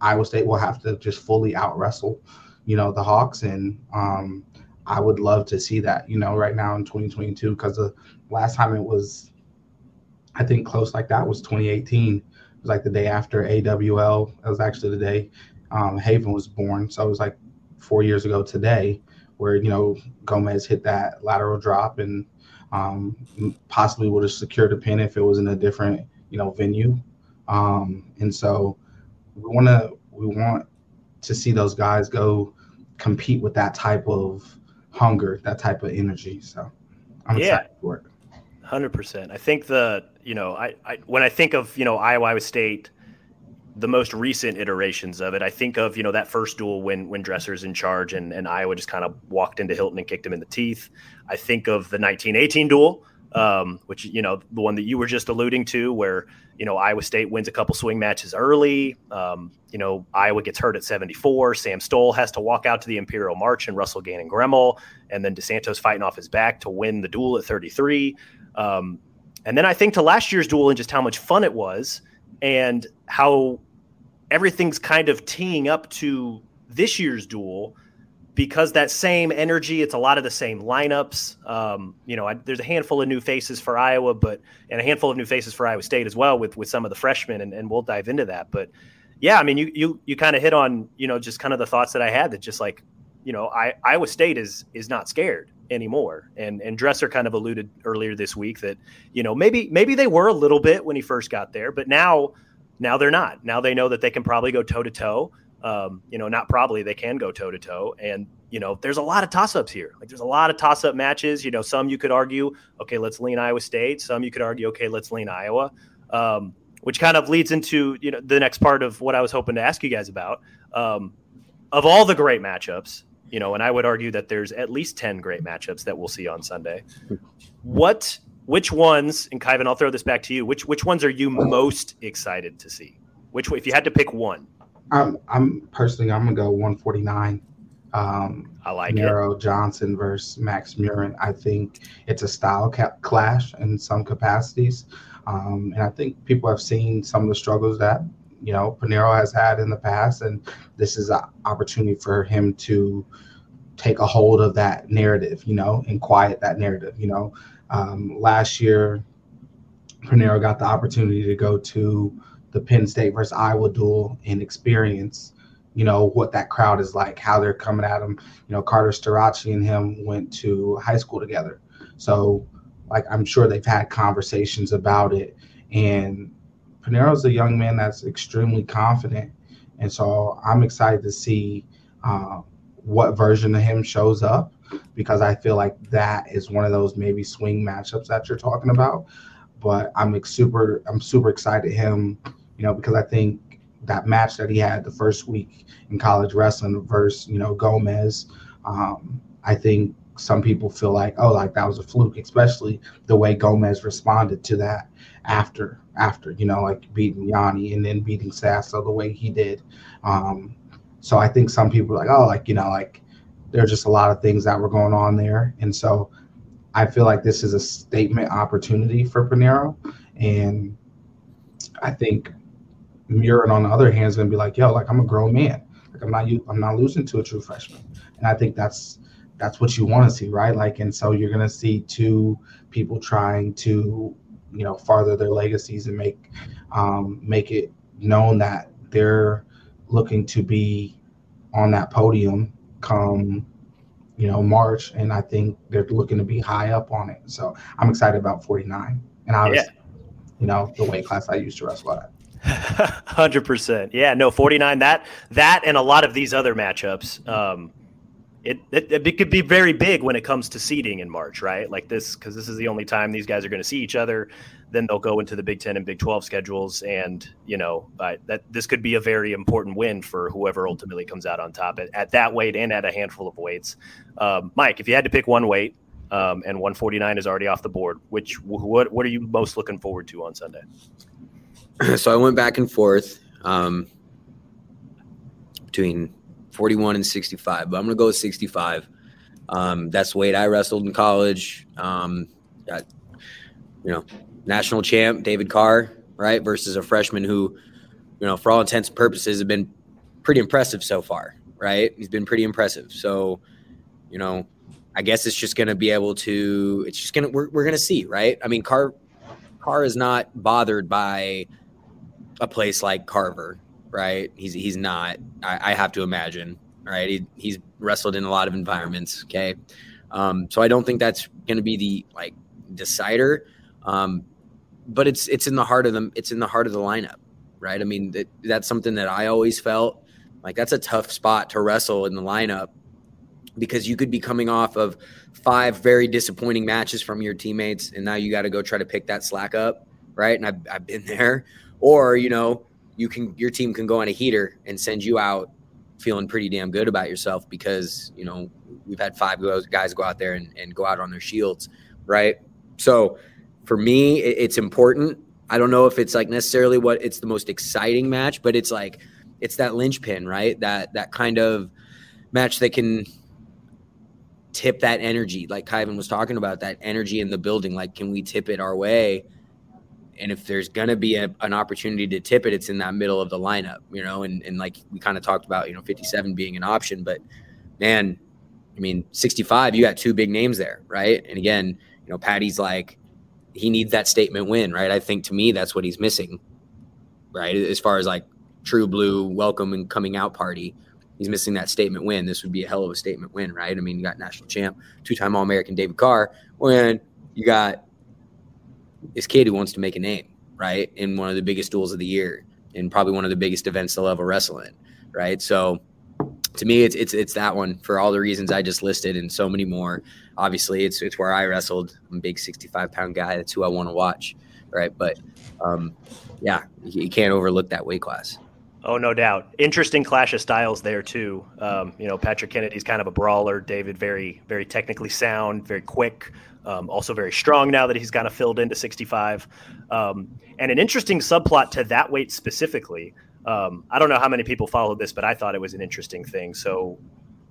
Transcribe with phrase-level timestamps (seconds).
[0.00, 2.20] Iowa State will have to just fully out wrestle,
[2.64, 4.44] you know, the Hawks, and um,
[4.86, 7.92] I would love to see that, you know, right now in 2022 because the
[8.30, 9.30] last time it was,
[10.34, 12.16] I think, close like that was 2018.
[12.16, 12.22] It
[12.62, 14.32] was like the day after AWL.
[14.44, 15.30] It was actually the day
[15.70, 17.36] um, Haven was born, so it was like
[17.78, 19.00] four years ago today
[19.36, 22.24] where you know Gomez hit that lateral drop and
[22.72, 23.16] um,
[23.68, 26.98] possibly would have secured a pin if it was in a different you know venue.
[27.48, 28.76] Um, and so
[29.34, 30.66] we want to we want
[31.22, 32.54] to see those guys go
[32.98, 34.58] compete with that type of
[34.90, 36.40] hunger, that type of energy.
[36.40, 36.70] So
[37.26, 37.56] I'm yeah.
[37.56, 38.02] excited for it.
[38.66, 39.30] Hundred percent.
[39.30, 42.40] I think the you know I, I when I think of you know Iowa, Iowa
[42.40, 42.90] State
[43.76, 45.42] the most recent iterations of it.
[45.42, 48.48] I think of you know that first duel when when Dresser's in charge and, and
[48.48, 50.88] Iowa just kind of walked into Hilton and kicked him in the teeth.
[51.28, 55.06] I think of the 1918 duel, um, which you know the one that you were
[55.06, 56.26] just alluding to, where
[56.58, 58.96] you know Iowa State wins a couple swing matches early.
[59.10, 61.54] Um, you know Iowa gets hurt at 74.
[61.54, 64.78] Sam Stoll has to walk out to the Imperial March and Russell Gannon Gremmel,
[65.10, 68.16] and then DeSanto's fighting off his back to win the duel at 33.
[68.56, 68.98] Um,
[69.44, 72.02] and then I think to last year's duel and just how much fun it was
[72.42, 73.60] and how
[74.30, 77.76] everything's kind of teeing up to this year's duel
[78.34, 81.36] because that same energy, it's a lot of the same lineups.
[81.48, 84.40] Um, you know, I, there's a handful of new faces for Iowa, but
[84.70, 86.90] and a handful of new faces for Iowa State as well with with some of
[86.90, 88.50] the freshmen, and, and we'll dive into that.
[88.50, 88.70] But
[89.20, 91.58] yeah, I mean, you you you kind of hit on you know just kind of
[91.58, 92.82] the thoughts that I had that just like
[93.24, 97.34] you know I, Iowa State is is not scared anymore, and and Dresser kind of
[97.34, 98.78] alluded earlier this week that
[99.12, 101.88] you know maybe maybe they were a little bit when he first got there, but
[101.88, 102.32] now
[102.78, 103.44] now they're not.
[103.44, 105.32] Now they know that they can probably go toe to toe.
[106.10, 107.94] You know, not probably they can go toe to toe.
[107.98, 109.92] And you know, there's a lot of toss ups here.
[109.98, 111.44] Like there's a lot of toss up matches.
[111.44, 114.00] You know, some you could argue, okay, let's lean Iowa State.
[114.00, 115.72] Some you could argue, okay, let's lean Iowa.
[116.10, 119.32] Um, which kind of leads into you know the next part of what I was
[119.32, 120.42] hoping to ask you guys about.
[120.72, 121.12] Um,
[121.72, 124.96] of all the great matchups, you know, and I would argue that there's at least
[124.96, 126.82] ten great matchups that we'll see on Sunday.
[127.62, 130.46] What which ones, and Kyven, I'll throw this back to you.
[130.46, 132.98] Which which ones are you most excited to see?
[133.32, 134.46] Which if you had to pick one?
[134.92, 137.42] I'm I'm personally I'm gonna go 149.
[137.92, 139.40] Um, I like Nero it.
[139.40, 141.14] Johnson versus Max Murin.
[141.20, 144.84] I think it's a style ca- clash in some capacities,
[145.26, 148.02] um, and I think people have seen some of the struggles that
[148.46, 150.40] you know Paniro has had in the past, and
[150.76, 153.04] this is an opportunity for him to
[153.76, 156.94] take a hold of that narrative, you know, and quiet that narrative.
[156.98, 157.34] You know,
[157.70, 159.04] um, last year
[160.04, 165.32] Paniro got the opportunity to go to the Penn State versus Iowa duel and experience
[165.74, 168.18] you know what that crowd is like, how they're coming at him.
[168.48, 171.60] You know, Carter Starocci and him went to high school together,
[171.98, 172.46] so
[172.88, 175.36] like I'm sure they've had conversations about it.
[175.72, 176.30] And
[176.86, 179.32] Paniro's a young man that's extremely confident,
[179.80, 181.64] and so I'm excited to see
[182.04, 182.42] uh,
[182.76, 184.52] what version of him shows up
[184.94, 188.70] because I feel like that is one of those maybe swing matchups that you're talking
[188.70, 189.06] about.
[189.60, 192.18] But I'm like, super, I'm super excited him,
[192.56, 196.34] you know, because I think that match that he had the first week in college
[196.34, 198.26] wrestling versus you know Gomez.
[198.64, 203.16] Um, I think some people feel like oh like that was a fluke, especially the
[203.16, 204.88] way Gomez responded to that
[205.24, 209.62] after after you know like beating Yianni and then beating Sasso the way he did.
[210.04, 210.54] Um,
[211.00, 213.02] so I think some people are like oh like you know like
[213.50, 216.10] there's just a lot of things that were going on there, and so
[216.74, 219.76] I feel like this is a statement opportunity for Paniro,
[220.16, 220.76] and
[221.82, 222.32] I think
[223.08, 225.32] Murin on the other hand is going to be like, yo, like I'm a grown
[225.32, 225.62] man.
[225.92, 227.82] Like I'm not you I'm not losing to a true freshman.
[228.18, 228.98] And I think that's
[229.38, 230.54] that's what you want to see, right?
[230.54, 232.38] Like, and so you're going to see two
[232.70, 234.14] people trying to,
[234.56, 236.30] you know, farther their legacies and make
[236.72, 239.44] um, make it known that they're
[239.88, 240.98] looking to be
[241.54, 243.46] on that podium come
[244.16, 247.20] you know March, and I think they're looking to be high up on it.
[247.26, 249.82] So I'm excited about 49, and obviously, yeah.
[250.40, 252.10] you know, the weight class I used to wrestle at.
[253.06, 253.92] Hundred percent.
[253.92, 254.14] Yeah.
[254.14, 254.30] No.
[254.30, 254.78] Forty nine.
[254.78, 257.26] That that and a lot of these other matchups.
[257.28, 257.72] Um,
[258.46, 261.68] it, it, it could be very big when it comes to seeding in March, right?
[261.68, 263.96] Like this, because this is the only time these guys are going to see each
[263.96, 264.28] other.
[264.70, 268.14] Then they'll go into the Big Ten and Big Twelve schedules, and you know uh,
[268.26, 271.78] that this could be a very important win for whoever ultimately comes out on top
[271.78, 273.76] at, at that weight and at a handful of weights.
[274.18, 275.76] Um, Mike, if you had to pick one weight,
[276.10, 279.78] um, and 149 is already off the board, which what what are you most looking
[279.78, 280.62] forward to on Sunday?
[281.96, 283.88] so I went back and forth um,
[285.64, 286.14] between
[286.56, 288.88] 41 and 65, but I'm going to go with 65.
[289.48, 291.66] Um, that's weight I wrestled in college.
[291.76, 292.28] Um,
[292.66, 292.84] got,
[293.84, 294.04] you know,
[294.46, 297.56] national champ David Carr, right, versus a freshman who,
[298.18, 299.72] you know, for all intents and purposes, have been
[300.22, 301.92] pretty impressive so far, right?
[301.96, 302.90] He's been pretty impressive.
[302.90, 303.40] So,
[304.10, 304.46] you know,
[304.96, 306.84] I guess it's just going to be able to.
[306.88, 307.30] It's just going to.
[307.30, 308.38] We're, we're going to see, right?
[308.42, 308.94] I mean, Carr
[309.60, 311.46] Carr is not bothered by
[312.40, 313.58] a place like Carver,
[313.96, 314.30] right?
[314.34, 315.16] He's he's not.
[315.42, 317.08] I, I have to imagine, right?
[317.08, 319.24] He, he's wrestled in a lot of environments.
[319.24, 319.54] Okay,
[320.10, 322.34] um, so I don't think that's going to be the like
[322.74, 323.46] decider.
[323.84, 324.24] Um,
[324.86, 327.16] but it's it's in the heart of the it's in the heart of the lineup,
[327.58, 327.80] right?
[327.80, 330.04] I mean that, that's something that I always felt
[330.42, 332.68] like that's a tough spot to wrestle in the lineup
[333.56, 334.98] because you could be coming off of
[335.32, 338.84] five very disappointing matches from your teammates, and now you got to go try to
[338.84, 340.36] pick that slack up, right?
[340.36, 341.46] And I've, I've been there
[341.80, 345.18] or you know you can your team can go on a heater and send you
[345.18, 345.50] out
[345.98, 348.50] feeling pretty damn good about yourself because you know
[348.86, 349.38] we've had five
[349.70, 351.68] guys go out there and, and go out on their shields
[352.06, 352.36] right?
[352.76, 353.18] So
[353.64, 355.18] for me it's important.
[355.48, 358.70] I don't know if it's like necessarily what it's the most exciting match but it's
[358.70, 359.00] like
[359.40, 360.58] it's that linchpin right?
[360.60, 361.70] That that kind of
[362.32, 363.04] match that can
[364.52, 365.46] tip that energy.
[365.46, 367.74] Like Kyven was talking about that energy in the building.
[367.74, 369.24] Like can we tip it our way
[370.18, 372.94] and if there's going to be a, an opportunity to tip it, it's in that
[372.94, 375.74] middle of the lineup, you know, and, and like we kind of talked about, you
[375.74, 377.18] know, 57 being an option, but
[377.80, 378.18] man,
[378.76, 381.24] I mean, 65, you got two big names there, right?
[381.28, 382.98] And again, you know, Patty's like,
[383.54, 384.90] he needs that statement win, right?
[384.90, 386.38] I think to me, that's what he's missing,
[387.32, 387.56] right?
[387.56, 388.26] As far as like
[388.64, 390.74] true blue welcome and coming out party,
[391.18, 392.26] he's missing that statement win.
[392.26, 393.76] This would be a hell of a statement win, right?
[393.76, 397.00] I mean, you got national champ, two time All American David Carr, when
[397.34, 397.85] you got
[399.14, 400.90] this kid who wants to make a name, right?
[400.96, 403.66] In one of the biggest duels of the year, and probably one of the biggest
[403.66, 404.74] events they'll ever wrestle in,
[405.12, 405.40] right?
[405.40, 405.80] So
[406.56, 409.30] to me, it's it's it's that one for all the reasons I just listed and
[409.30, 410.02] so many more.
[410.36, 411.98] Obviously, it's it's where I wrestled.
[412.10, 413.36] I'm a big 65 pound guy.
[413.36, 414.36] That's who I want to watch,
[414.70, 414.96] right?
[414.96, 415.18] But
[415.64, 415.94] um,
[416.40, 418.38] yeah, you can't overlook that weight class.
[418.86, 419.52] Oh, no doubt.
[419.58, 421.44] Interesting clash of styles there too.
[421.58, 423.60] Um, you know, Patrick Kennedy's kind of a brawler.
[423.60, 426.32] David very, very technically sound, very quick.
[426.64, 429.48] Um, also very strong now that he's kind of filled into 65.
[429.90, 430.28] Um,
[430.60, 433.12] and an interesting subplot to that weight specifically.
[433.44, 435.80] Um, I don't know how many people followed this, but I thought it was an
[435.80, 436.54] interesting thing.
[436.54, 436.98] So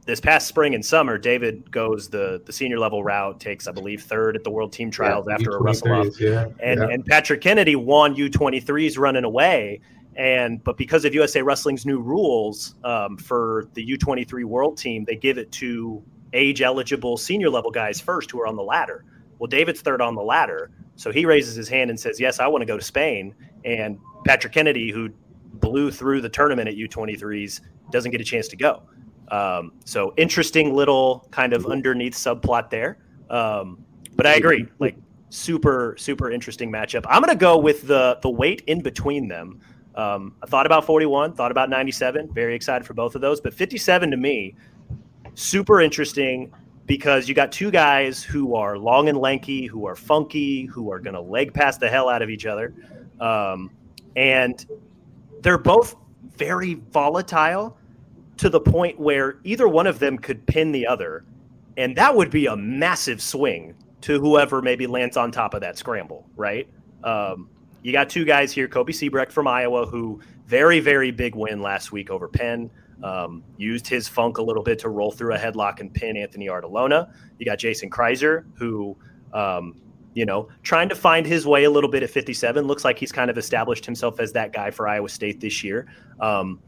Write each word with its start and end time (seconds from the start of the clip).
this 0.06 0.20
past 0.20 0.48
spring 0.48 0.74
and 0.74 0.86
summer, 0.86 1.18
David 1.18 1.70
goes 1.72 2.10
the 2.10 2.42
the 2.46 2.54
senior 2.54 2.80
level 2.80 3.04
route, 3.04 3.40
takes 3.40 3.68
I 3.68 3.72
believe 3.72 4.04
third 4.04 4.36
at 4.36 4.44
the 4.44 4.52
World 4.52 4.72
Team 4.72 4.92
Trials 4.92 5.26
Yeah, 5.28 5.34
after 5.34 5.52
a 5.52 5.62
wrestle 5.62 5.94
up, 5.94 6.08
Yeah, 6.20 6.48
and 6.60 6.82
yeah. 6.82 6.88
and 6.90 7.06
Patrick 7.06 7.42
Kennedy 7.42 7.76
won 7.76 8.16
U23s 8.16 8.98
running 8.98 9.24
away. 9.24 9.82
And 10.16 10.64
but 10.64 10.78
because 10.78 11.04
of 11.06 11.14
USA 11.14 11.42
Wrestling's 11.42 11.86
new 11.86 12.00
rules 12.00 12.76
um, 12.84 13.18
for 13.18 13.68
the 13.74 13.86
U23 13.98 14.46
World 14.46 14.78
Team, 14.78 15.04
they 15.04 15.16
give 15.16 15.38
it 15.38 15.52
to 15.54 16.04
age 16.34 16.62
eligible 16.62 17.18
senior 17.18 17.50
level 17.50 17.72
guys 17.72 18.00
first 18.00 18.32
who 18.32 18.40
are 18.40 18.48
on 18.48 18.56
the 18.56 18.64
ladder. 18.64 19.04
Well, 19.40 19.48
David's 19.48 19.82
third 19.82 20.02
on 20.02 20.16
the 20.16 20.22
ladder, 20.22 20.72
so 20.96 21.12
he 21.12 21.26
raises 21.26 21.56
his 21.56 21.68
hand 21.68 21.90
and 21.90 22.00
says, 22.00 22.20
"Yes, 22.20 22.40
I 22.40 22.48
want 22.48 22.62
to 22.62 22.66
go 22.66 22.78
to 22.78 22.84
Spain." 22.84 23.36
And 23.66 23.98
Patrick 24.26 24.54
Kennedy, 24.54 24.92
who 24.92 25.10
blew 25.56 25.92
through 25.92 26.22
the 26.22 26.30
tournament 26.30 26.70
at 26.70 26.76
U23s, 26.76 27.62
doesn't 27.92 28.12
get 28.12 28.22
a 28.22 28.26
chance 28.26 28.48
to 28.50 28.56
go. 28.56 28.84
Um, 29.30 29.74
so 29.84 30.14
interesting 30.18 30.74
little 30.74 31.28
kind 31.32 31.54
of 31.54 31.66
underneath 31.66 32.14
subplot 32.14 32.70
there. 32.70 33.00
Um, 33.30 33.84
but 34.16 34.26
I 34.26 34.36
agree, 34.36 34.68
like 34.80 34.96
super 35.30 35.96
super 35.98 36.32
interesting 36.32 36.72
matchup. 36.72 37.06
I'm 37.10 37.22
gonna 37.22 37.36
go 37.36 37.58
with 37.58 37.88
the 37.88 38.20
the 38.22 38.30
weight 38.30 38.62
in 38.68 38.82
between 38.82 39.28
them. 39.28 39.60
Um, 39.96 40.36
I 40.44 40.46
thought 40.46 40.66
about 40.66 40.86
41, 40.86 41.34
thought 41.34 41.52
about 41.52 41.70
97. 41.70 42.34
Very 42.34 42.54
excited 42.54 42.86
for 42.86 42.94
both 42.94 43.16
of 43.16 43.22
those, 43.22 43.40
but 43.40 43.54
57 43.54 44.12
to 44.12 44.18
me, 44.18 44.56
super 45.34 45.82
interesting 45.82 46.54
because 46.86 47.28
you 47.28 47.34
got 47.34 47.52
two 47.52 47.72
guys 47.72 48.24
who 48.24 48.56
are 48.56 48.78
long 48.78 49.10
and 49.10 49.18
lanky, 49.18 49.66
who 49.66 49.88
are 49.88 49.96
funky, 49.96 50.66
who 50.66 50.92
are 50.92 51.00
gonna 51.00 51.22
leg 51.22 51.54
pass 51.54 51.78
the 51.78 51.90
hell 51.90 52.10
out 52.10 52.22
of 52.22 52.30
each 52.30 52.46
other, 52.46 52.74
um, 53.20 53.72
and 54.16 54.66
they're 55.42 55.58
both 55.58 55.96
very 56.38 56.76
volatile 56.92 57.78
to 58.38 58.50
the 58.50 58.60
point 58.60 59.00
where 59.00 59.40
either 59.44 59.68
one 59.68 59.88
of 59.88 60.00
them 60.00 60.18
could 60.18 60.46
pin 60.46 60.72
the 60.72 60.86
other, 60.86 61.24
and 61.78 61.96
that 61.96 62.16
would 62.16 62.30
be 62.30 62.46
a 62.48 62.56
massive 62.56 63.22
swing 63.22 63.74
to 64.02 64.20
whoever 64.20 64.62
maybe 64.62 64.86
lands 64.86 65.18
on 65.18 65.32
top 65.32 65.54
of 65.54 65.62
that 65.62 65.78
scramble, 65.78 66.28
right? 66.36 66.68
Um, 67.04 67.50
you 67.86 67.92
got 67.92 68.10
two 68.10 68.26
guys 68.26 68.52
here, 68.52 68.68
Kobe 68.68 68.92
Siebrecht 68.92 69.32
from 69.32 69.48
Iowa, 69.48 69.86
who 69.86 70.20
very, 70.48 70.80
very 70.80 71.12
big 71.12 71.36
win 71.36 71.62
last 71.62 71.92
week 71.92 72.10
over 72.10 72.28
Penn. 72.28 72.72
Um, 73.04 73.44
used 73.58 73.88
his 73.88 74.08
funk 74.08 74.40
a 74.40 74.42
little 74.42 74.64
bit 74.64 74.80
to 74.80 74.90
roll 74.90 75.12
through 75.12 75.36
a 75.36 75.38
headlock 75.38 75.82
and 75.82 75.94
pin 75.94 76.18
Anthony 76.18 76.48
Artalona. 76.48 77.14
You 77.38 77.46
got 77.46 77.60
Jason 77.60 77.92
Kraisser, 77.92 78.46
who, 78.58 78.98
um, 79.34 79.80
you 80.16 80.26
know, 80.26 80.48
trying 80.64 80.90
to 80.90 80.96
find 80.96 81.28
his 81.28 81.46
way 81.46 81.66
a 81.66 81.70
little 81.70 81.92
bit 81.92 82.02
at 82.02 82.10
57. 82.10 82.66
Looks 82.66 82.84
like 82.84 82.98
he's 82.98 83.12
kind 83.12 83.30
of 83.30 83.38
established 83.38 83.86
himself 83.86 84.20
as 84.20 84.34
that 84.34 84.52
guy 84.52 84.72
for 84.72 84.88
Iowa 84.88 85.08
State 85.08 85.40
this 85.40 85.64
year. 85.64 85.86
Um, 86.20 86.60